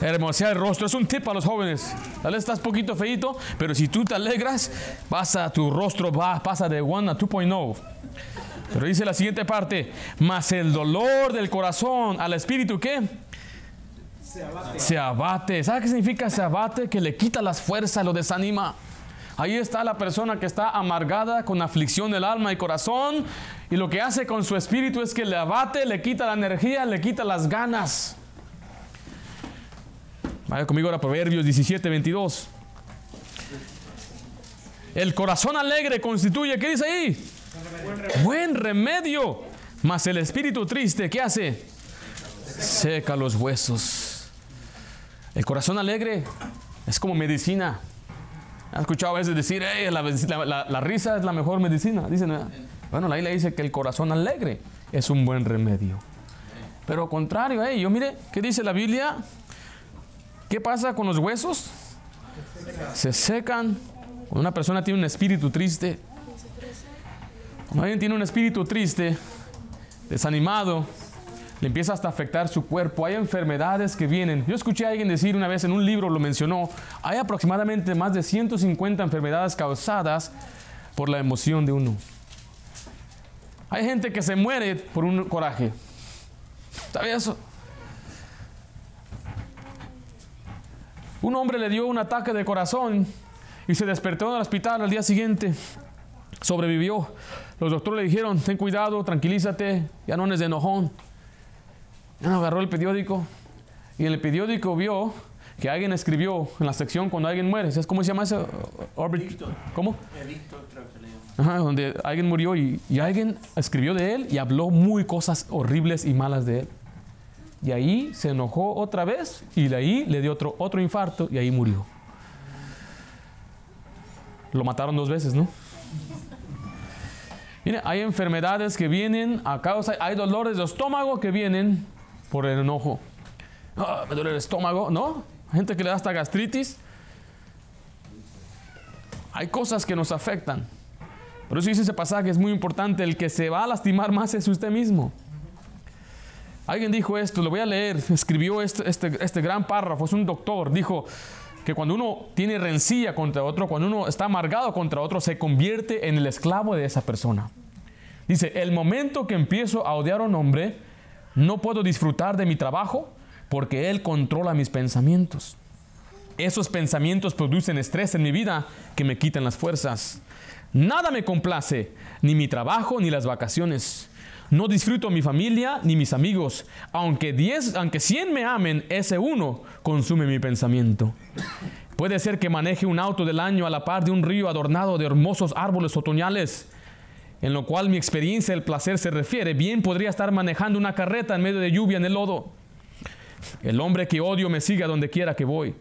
Hermosear 0.00 0.52
el 0.52 0.58
rostro. 0.58 0.86
Es 0.86 0.94
un 0.94 1.06
tip 1.06 1.22
para 1.22 1.34
los 1.34 1.44
jóvenes. 1.44 1.94
Tal 2.22 2.32
vez 2.32 2.38
estás 2.40 2.58
poquito 2.58 2.96
feito, 2.96 3.36
pero 3.58 3.74
si 3.74 3.88
tú 3.88 4.04
te 4.04 4.14
alegras, 4.14 4.70
pasa 5.10 5.50
tu 5.52 5.70
rostro, 5.70 6.10
va, 6.10 6.42
pasa 6.42 6.68
de 6.68 6.80
1 6.80 7.10
a 7.10 7.18
2.0. 7.18 7.76
Pero 8.72 8.86
dice 8.86 9.04
la 9.04 9.12
siguiente 9.12 9.44
parte, 9.44 9.92
más 10.18 10.50
el 10.52 10.72
dolor 10.72 11.32
del 11.32 11.50
corazón 11.50 12.20
al 12.20 12.32
espíritu, 12.32 12.80
¿qué? 12.80 13.02
Se 14.22 14.42
abate. 14.42 14.80
Se 14.80 14.98
abate. 14.98 15.64
¿Sabe 15.64 15.82
qué 15.82 15.88
significa 15.88 16.30
se 16.30 16.42
abate? 16.42 16.88
Que 16.88 17.00
le 17.00 17.14
quita 17.14 17.42
las 17.42 17.60
fuerzas, 17.60 18.04
lo 18.04 18.12
desanima. 18.12 18.74
Ahí 19.36 19.54
está 19.54 19.84
la 19.84 19.98
persona 19.98 20.40
que 20.40 20.46
está 20.46 20.70
amargada 20.70 21.44
con 21.44 21.60
aflicción 21.60 22.10
del 22.10 22.24
alma 22.24 22.52
y 22.52 22.56
corazón 22.56 23.26
y 23.70 23.76
lo 23.76 23.90
que 23.90 24.00
hace 24.00 24.26
con 24.26 24.44
su 24.44 24.56
espíritu 24.56 25.02
es 25.02 25.12
que 25.12 25.24
le 25.24 25.36
abate, 25.36 25.84
le 25.84 26.00
quita 26.00 26.26
la 26.26 26.34
energía, 26.34 26.84
le 26.84 27.00
quita 27.00 27.24
las 27.24 27.48
ganas. 27.48 28.16
Vaya 30.46 30.66
conmigo 30.66 30.88
ahora 30.88 31.00
Proverbios 31.00 31.44
17, 31.44 31.88
22. 31.88 32.48
El 34.94 35.14
corazón 35.14 35.56
alegre 35.56 36.00
constituye, 36.00 36.58
¿qué 36.58 36.70
dice 36.70 36.86
ahí? 36.86 37.30
Buen 38.22 38.54
remedio. 38.54 39.42
Mas 39.82 40.06
el 40.06 40.18
espíritu 40.18 40.64
triste, 40.64 41.10
¿qué 41.10 41.20
hace? 41.20 41.64
Seca 42.46 43.16
los 43.16 43.34
huesos. 43.34 44.30
El 45.34 45.44
corazón 45.44 45.78
alegre 45.78 46.24
es 46.86 46.98
como 46.98 47.14
medicina. 47.14 47.80
¿Has 48.72 48.80
escuchado 48.80 49.14
a 49.14 49.18
veces 49.18 49.34
decir, 49.34 49.62
la, 49.62 50.80
risa 50.80 51.16
es 51.16 51.24
la 51.24 51.32
mejor 51.32 51.60
medicina? 51.60 52.08
Dicen, 52.08 52.32
bueno, 52.90 53.08
la 53.08 53.18
isla 53.18 53.30
dice 53.30 53.54
que 53.54 53.62
el 53.62 53.70
corazón 53.70 54.12
alegre 54.12 54.60
es 54.92 55.10
un 55.10 55.24
buen 55.24 55.44
remedio. 55.44 55.98
Pero 56.86 57.08
contrario, 57.08 57.64
eh, 57.64 57.80
yo 57.80 57.90
mire, 57.90 58.16
¿qué 58.32 58.40
dice 58.40 58.62
la 58.62 58.72
Biblia? 58.72 59.16
¿Qué 60.48 60.60
pasa 60.60 60.94
con 60.94 61.06
los 61.06 61.18
huesos? 61.18 61.70
Se 62.94 63.12
secan. 63.12 63.76
Cuando 64.28 64.40
una 64.40 64.54
persona 64.54 64.82
tiene 64.82 64.98
un 64.98 65.04
espíritu 65.04 65.50
triste, 65.50 65.98
cuando 67.68 67.82
alguien 67.82 67.98
tiene 67.98 68.14
un 68.14 68.22
espíritu 68.22 68.64
triste, 68.64 69.16
desanimado, 70.08 70.84
le 71.60 71.68
empieza 71.68 71.92
hasta 71.92 72.08
a 72.08 72.10
afectar 72.10 72.48
su 72.48 72.66
cuerpo. 72.66 73.06
Hay 73.06 73.14
enfermedades 73.14 73.96
que 73.96 74.06
vienen. 74.06 74.44
Yo 74.46 74.54
escuché 74.54 74.84
a 74.84 74.90
alguien 74.90 75.08
decir 75.08 75.36
una 75.36 75.48
vez 75.48 75.64
en 75.64 75.72
un 75.72 75.84
libro, 75.84 76.10
lo 76.10 76.20
mencionó, 76.20 76.68
hay 77.02 77.18
aproximadamente 77.18 77.94
más 77.94 78.12
de 78.14 78.22
150 78.22 79.02
enfermedades 79.02 79.56
causadas 79.56 80.32
por 80.94 81.08
la 81.08 81.18
emoción 81.18 81.66
de 81.66 81.72
uno. 81.72 81.96
Hay 83.70 83.84
gente 83.84 84.12
que 84.12 84.22
se 84.22 84.36
muere 84.36 84.76
por 84.76 85.04
un 85.04 85.24
coraje. 85.24 85.72
¿Sabes 86.92 87.16
eso? 87.16 87.38
Un 91.22 91.34
hombre 91.34 91.58
le 91.58 91.68
dio 91.68 91.86
un 91.86 91.98
ataque 91.98 92.32
de 92.32 92.44
corazón 92.44 93.06
y 93.66 93.74
se 93.74 93.84
despertó 93.86 94.28
en 94.28 94.36
el 94.36 94.42
hospital 94.42 94.82
al 94.82 94.90
día 94.90 95.02
siguiente. 95.02 95.54
Sobrevivió. 96.40 97.08
Los 97.58 97.72
doctores 97.72 98.04
le 98.04 98.08
dijeron, 98.10 98.38
ten 98.38 98.56
cuidado, 98.56 99.02
tranquilízate, 99.02 99.88
ya 100.06 100.16
no 100.16 100.26
eres 100.26 100.38
de 100.40 100.46
enojón 100.46 100.92
agarró 102.24 102.60
el 102.60 102.68
periódico 102.68 103.26
y 103.98 104.06
en 104.06 104.12
el 104.12 104.20
periódico 104.20 104.76
vio 104.76 105.12
que 105.60 105.70
alguien 105.70 105.92
escribió 105.92 106.48
en 106.60 106.66
la 106.66 106.72
sección 106.72 107.08
cuando 107.08 107.28
alguien 107.28 107.48
muere. 107.48 107.70
¿Sabes 107.70 107.86
cómo 107.86 108.02
se 108.02 108.08
llama 108.08 108.24
eso? 108.24 108.46
¿Cómo? 109.74 109.96
Donde 111.36 111.98
alguien 112.02 112.28
murió 112.28 112.56
y, 112.56 112.80
alguien 113.00 113.36
escribió 113.56 113.94
de 113.94 114.14
él 114.14 114.26
y 114.30 114.38
habló 114.38 114.70
muy 114.70 115.04
cosas 115.04 115.46
horribles 115.50 116.04
y 116.04 116.14
malas 116.14 116.46
de 116.46 116.60
él. 116.60 116.68
Y 117.62 117.72
ahí 117.72 118.14
se 118.14 118.30
enojó 118.30 118.74
otra 118.74 119.04
vez 119.04 119.42
y 119.54 119.68
de 119.68 119.76
ahí 119.76 120.04
le 120.06 120.20
dio 120.20 120.32
otro, 120.32 120.54
otro 120.58 120.80
infarto 120.80 121.28
y 121.30 121.38
ahí 121.38 121.50
murió. 121.50 121.84
Lo 124.52 124.64
mataron 124.64 124.96
dos 124.96 125.10
veces, 125.10 125.34
¿no? 125.34 125.46
Mire, 127.64 127.80
hay 127.84 128.00
enfermedades 128.00 128.76
que 128.76 128.88
vienen 128.88 129.42
a 129.44 129.60
causa, 129.60 129.94
hay 130.00 130.14
dolores 130.14 130.56
de 130.56 130.64
estómago 130.64 131.18
que 131.18 131.30
vienen 131.30 131.84
por 132.30 132.46
el 132.46 132.60
enojo. 132.60 133.00
Ah, 133.76 134.04
me 134.08 134.14
duele 134.14 134.30
el 134.30 134.36
estómago, 134.36 134.90
¿no? 134.90 135.24
Gente 135.52 135.76
que 135.76 135.82
le 135.82 135.90
da 135.90 135.96
hasta 135.96 136.12
gastritis. 136.12 136.78
Hay 139.32 139.48
cosas 139.48 139.84
que 139.84 139.94
nos 139.94 140.12
afectan. 140.12 140.66
Por 141.48 141.58
eso 141.58 141.68
dice 141.68 141.82
ese 141.82 141.92
pasaje, 141.92 142.30
es 142.30 142.38
muy 142.38 142.52
importante, 142.52 143.04
el 143.04 143.16
que 143.16 143.28
se 143.28 143.48
va 143.50 143.64
a 143.64 143.66
lastimar 143.66 144.12
más 144.12 144.34
es 144.34 144.48
usted 144.48 144.70
mismo. 144.70 145.12
Alguien 146.66 146.90
dijo 146.90 147.16
esto, 147.16 147.42
lo 147.42 147.50
voy 147.50 147.60
a 147.60 147.66
leer, 147.66 147.98
escribió 148.10 148.60
este, 148.60 148.88
este, 148.88 149.12
este 149.24 149.40
gran 149.40 149.66
párrafo, 149.66 150.04
es 150.04 150.12
un 150.12 150.26
doctor, 150.26 150.72
dijo 150.72 151.04
que 151.64 151.74
cuando 151.74 151.94
uno 151.94 152.26
tiene 152.34 152.58
rencilla 152.58 153.14
contra 153.14 153.44
otro, 153.44 153.68
cuando 153.68 153.88
uno 153.88 154.08
está 154.08 154.24
amargado 154.24 154.72
contra 154.72 155.00
otro, 155.00 155.20
se 155.20 155.38
convierte 155.38 156.08
en 156.08 156.16
el 156.16 156.26
esclavo 156.26 156.74
de 156.74 156.84
esa 156.84 157.02
persona. 157.02 157.50
Dice, 158.28 158.52
el 158.56 158.72
momento 158.72 159.26
que 159.26 159.34
empiezo 159.34 159.86
a 159.86 159.94
odiar 159.94 160.20
a 160.20 160.24
un 160.24 160.34
hombre, 160.34 160.78
no 161.34 161.58
puedo 161.58 161.82
disfrutar 161.82 162.36
de 162.36 162.46
mi 162.46 162.56
trabajo 162.56 163.12
porque 163.48 163.90
él 163.90 164.02
controla 164.02 164.54
mis 164.54 164.70
pensamientos. 164.70 165.56
Esos 166.38 166.68
pensamientos 166.68 167.34
producen 167.34 167.78
estrés 167.78 168.14
en 168.14 168.22
mi 168.22 168.32
vida 168.32 168.66
que 168.94 169.04
me 169.04 169.18
quitan 169.18 169.44
las 169.44 169.56
fuerzas. 169.56 170.20
Nada 170.76 171.10
me 171.10 171.24
complace, 171.24 171.90
ni 172.20 172.34
mi 172.34 172.48
trabajo 172.48 173.00
ni 173.00 173.08
las 173.08 173.24
vacaciones. 173.24 174.10
No 174.50 174.68
disfruto 174.68 175.08
mi 175.08 175.22
familia 175.22 175.80
ni 175.82 175.96
mis 175.96 176.12
amigos. 176.12 176.66
Aunque, 176.92 177.32
diez, 177.32 177.74
aunque 177.74 177.98
100 177.98 178.34
me 178.34 178.44
amen, 178.44 178.84
ese 178.90 179.16
uno 179.16 179.62
consume 179.82 180.26
mi 180.26 180.38
pensamiento. 180.38 181.14
Puede 181.96 182.18
ser 182.18 182.38
que 182.38 182.50
maneje 182.50 182.84
un 182.84 182.98
auto 182.98 183.24
del 183.24 183.40
año 183.40 183.66
a 183.66 183.70
la 183.70 183.86
par 183.86 184.04
de 184.04 184.10
un 184.10 184.22
río 184.22 184.50
adornado 184.50 184.98
de 184.98 185.06
hermosos 185.06 185.54
árboles 185.56 185.96
otoñales, 185.96 186.68
en 187.40 187.54
lo 187.54 187.64
cual 187.64 187.88
mi 187.88 187.96
experiencia 187.96 188.52
del 188.52 188.62
placer 188.62 188.98
se 188.98 189.10
refiere. 189.10 189.54
Bien 189.54 189.80
podría 189.80 190.10
estar 190.10 190.30
manejando 190.30 190.78
una 190.78 190.94
carreta 190.94 191.34
en 191.36 191.40
medio 191.40 191.58
de 191.58 191.72
lluvia 191.72 191.96
en 191.96 192.04
el 192.04 192.12
lodo. 192.12 192.52
El 193.62 193.80
hombre 193.80 194.06
que 194.06 194.20
odio 194.20 194.50
me 194.50 194.60
sigue 194.60 194.84
a 194.84 194.88
donde 194.88 195.08
quiera 195.08 195.34
que 195.34 195.46
voy. 195.46 195.74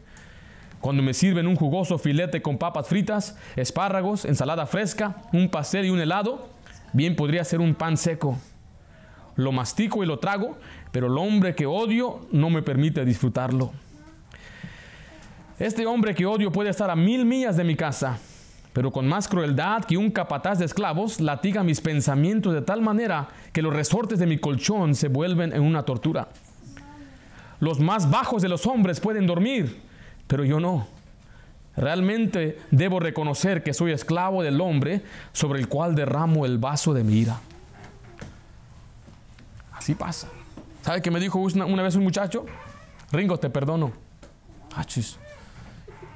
Cuando 0.86 1.02
me 1.02 1.16
sirven 1.16 1.48
un 1.48 1.56
jugoso 1.56 1.98
filete 1.98 2.44
con 2.44 2.60
papas 2.60 2.88
fritas, 2.88 3.36
espárragos, 3.56 4.24
ensalada 4.24 4.68
fresca, 4.68 5.16
un 5.34 5.50
pastel 5.50 5.86
y 5.86 5.90
un 5.90 6.00
helado, 6.00 6.48
bien 6.94 7.16
podría 7.16 7.44
ser 7.44 7.60
un 7.60 7.74
pan 7.74 7.98
seco. 7.98 8.38
Lo 9.36 9.52
mastico 9.52 10.04
y 10.04 10.06
lo 10.06 10.20
trago, 10.20 10.60
pero 10.92 11.08
el 11.08 11.18
hombre 11.18 11.56
que 11.56 11.66
odio 11.66 12.28
no 12.32 12.52
me 12.52 12.62
permite 12.62 13.04
disfrutarlo. 13.04 13.72
Este 15.58 15.88
hombre 15.88 16.14
que 16.14 16.28
odio 16.28 16.52
puede 16.52 16.70
estar 16.70 16.92
a 16.92 16.96
mil 16.96 17.26
millas 17.26 17.58
de 17.58 17.64
mi 17.64 17.76
casa, 17.76 18.20
pero 18.72 18.92
con 18.92 19.08
más 19.08 19.28
crueldad 19.28 19.86
que 19.86 19.98
un 19.98 20.12
capataz 20.12 20.60
de 20.60 20.66
esclavos 20.66 21.20
latiga 21.20 21.64
mis 21.64 21.82
pensamientos 21.82 22.54
de 22.54 22.62
tal 22.62 22.84
manera 22.84 23.30
que 23.54 23.64
los 23.64 23.74
resortes 23.74 24.20
de 24.20 24.28
mi 24.28 24.38
colchón 24.38 24.94
se 24.94 25.08
vuelven 25.08 25.52
en 25.52 25.64
una 25.64 25.82
tortura. 25.82 26.28
Los 27.60 27.80
más 27.80 28.12
bajos 28.12 28.44
de 28.44 28.50
los 28.50 28.68
hombres 28.68 29.00
pueden 29.00 29.26
dormir, 29.26 29.82
pero 30.28 30.44
yo 30.44 30.60
no. 30.60 30.88
Realmente 31.76 32.60
debo 32.72 33.00
reconocer 33.00 33.62
que 33.64 33.74
soy 33.74 33.92
esclavo 33.92 34.42
del 34.42 34.62
hombre 34.62 35.02
sobre 35.34 35.60
el 35.60 35.68
cual 35.68 35.94
derramo 35.94 36.46
el 36.46 36.58
vaso 36.58 36.94
de 36.94 37.04
mi 37.04 37.16
ira. 37.16 37.40
Así 39.74 39.94
pasa. 39.94 40.30
¿Sabe 40.82 41.02
qué 41.02 41.12
me 41.12 41.20
dijo 41.20 41.40
una, 41.40 41.84
vez 41.84 41.96
un 41.96 42.04
muchacho? 42.04 42.46
Ringo, 43.12 43.38
te 43.38 43.50
perdono. 43.50 43.92
Achis. 44.76 45.18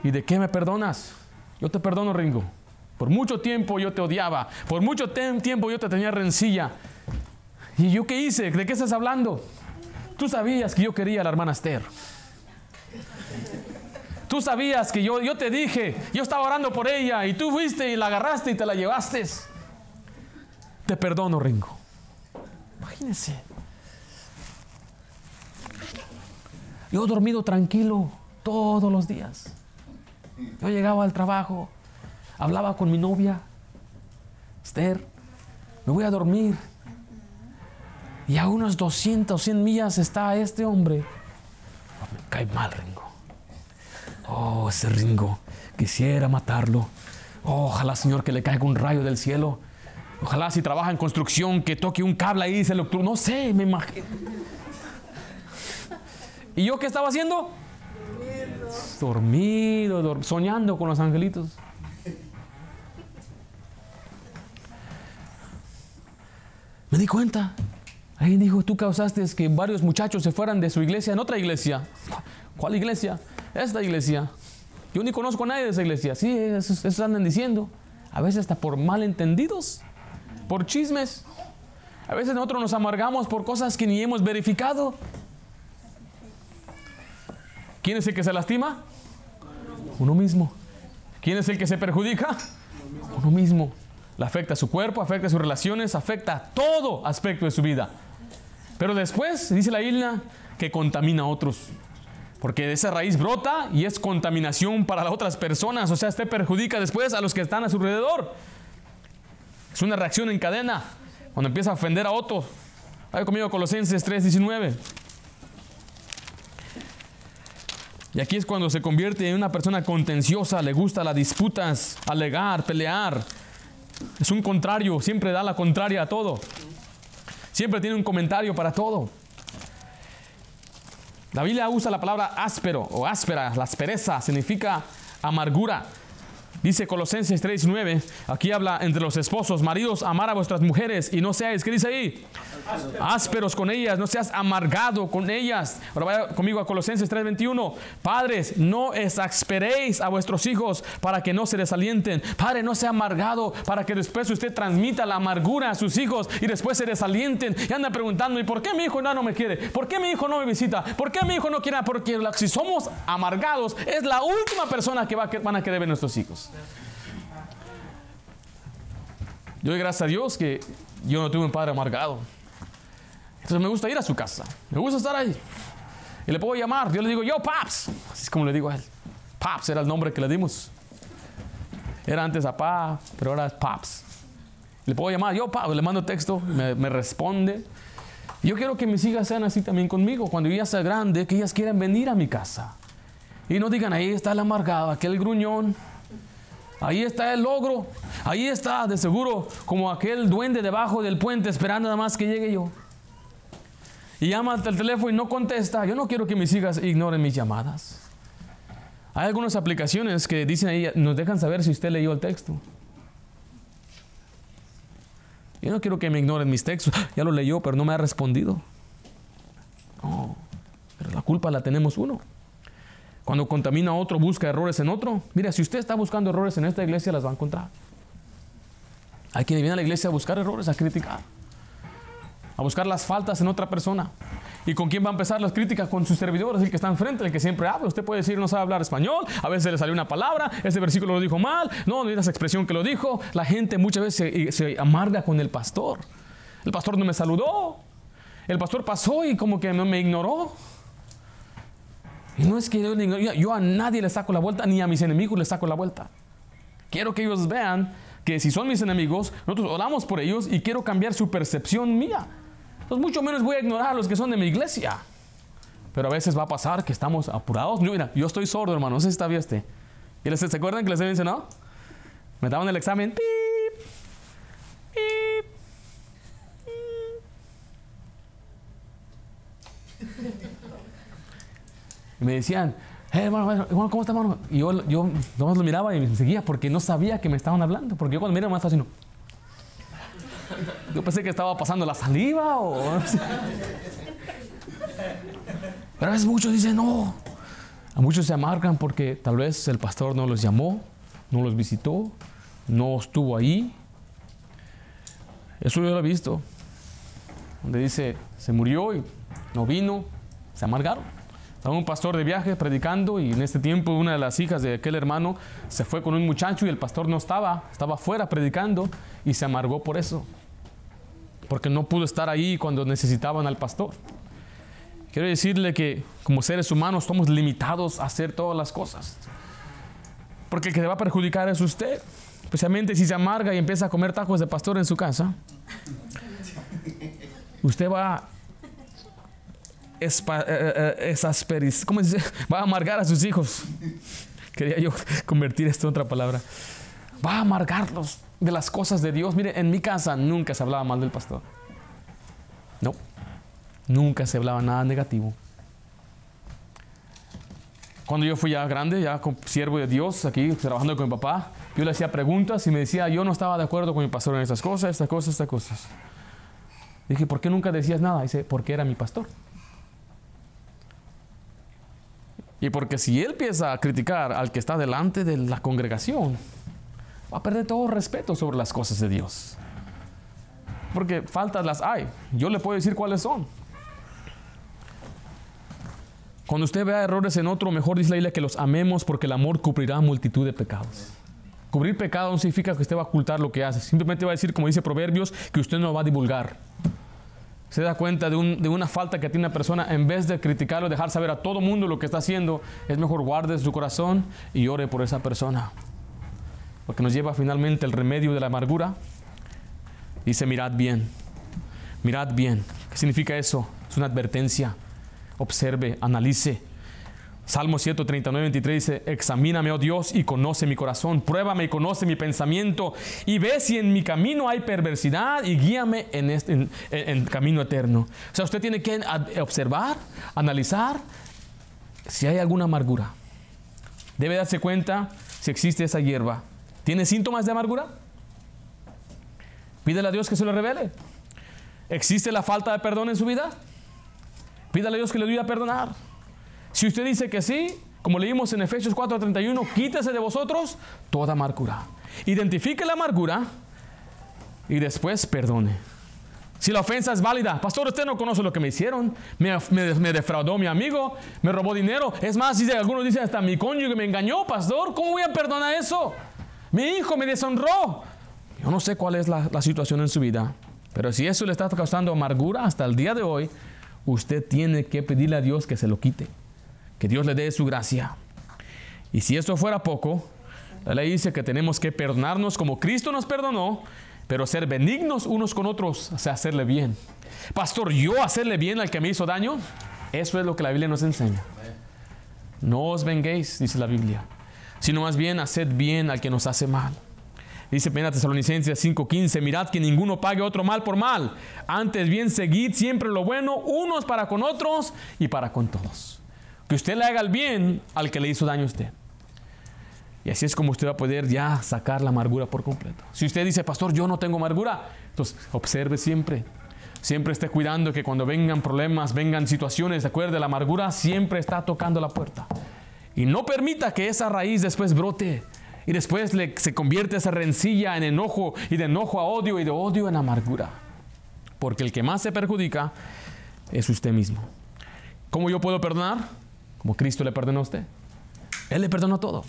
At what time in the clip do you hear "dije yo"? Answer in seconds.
15.50-16.22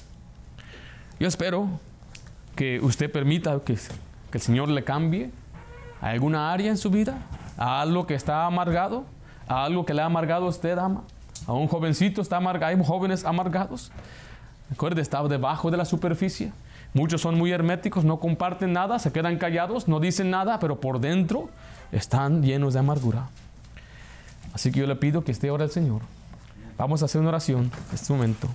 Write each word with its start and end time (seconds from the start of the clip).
Yo 1.19 1.29
espero 1.29 1.69
que 2.57 2.81
usted 2.81 3.11
permita 3.11 3.59
que, 3.61 3.79
el 4.33 4.41
Señor 4.41 4.69
le 4.69 4.85
cambie 4.85 5.31
a 6.01 6.11
alguna 6.11 6.53
área 6.53 6.71
en 6.71 6.77
su 6.77 6.91
vida, 6.91 7.19
a 7.57 7.81
algo 7.81 8.07
que 8.07 8.15
está 8.15 8.47
amargado, 8.47 9.05
a 9.47 9.65
algo 9.65 9.85
que 9.85 9.95
le 9.95 10.03
ha 10.03 10.07
amargado 10.07 10.47
a 10.47 10.49
usted, 10.49 10.79
ama. 10.79 11.03
A 11.47 11.53
un 11.53 11.69
jovencito 11.69 12.23
está 12.23 12.37
amargado, 12.37 12.75
hay 12.75 12.85
jóvenes 12.85 13.25
amargados. 13.25 13.91
Recuerde, 14.71 15.03
está 15.03 15.23
debajo 15.25 15.71
de 15.71 15.77
la 15.77 15.85
superficie. 15.85 16.53
Muchos 16.95 17.21
son 17.21 17.37
muy 17.37 17.53
herméticos, 17.53 18.05
no 18.05 18.19
comparten 18.19 18.73
nada, 18.73 18.99
se 18.99 19.13
quedan 19.13 19.39
callados, 19.39 19.89
no 19.89 20.01
dicen 20.01 20.31
nada, 20.31 20.59
pero 20.59 20.81
por 20.81 21.01
dentro 21.01 21.51
están 21.93 22.43
llenos 22.43 22.75
de 22.75 22.81
amargura. 22.81 23.29
Así 24.53 24.73
que 24.73 24.81
yo 24.81 24.87
le 24.87 24.97
pido 24.97 25.23
que 25.23 25.33
esté 25.33 25.49
ahora 25.49 25.65
el 25.65 25.71
Señor. 25.71 26.03
Vamos 26.81 27.03
a 27.03 27.05
hacer 27.05 27.21
una 27.21 27.29
oración 27.29 27.65
en 27.65 27.95
este 27.95 28.11
momento. 28.11 28.49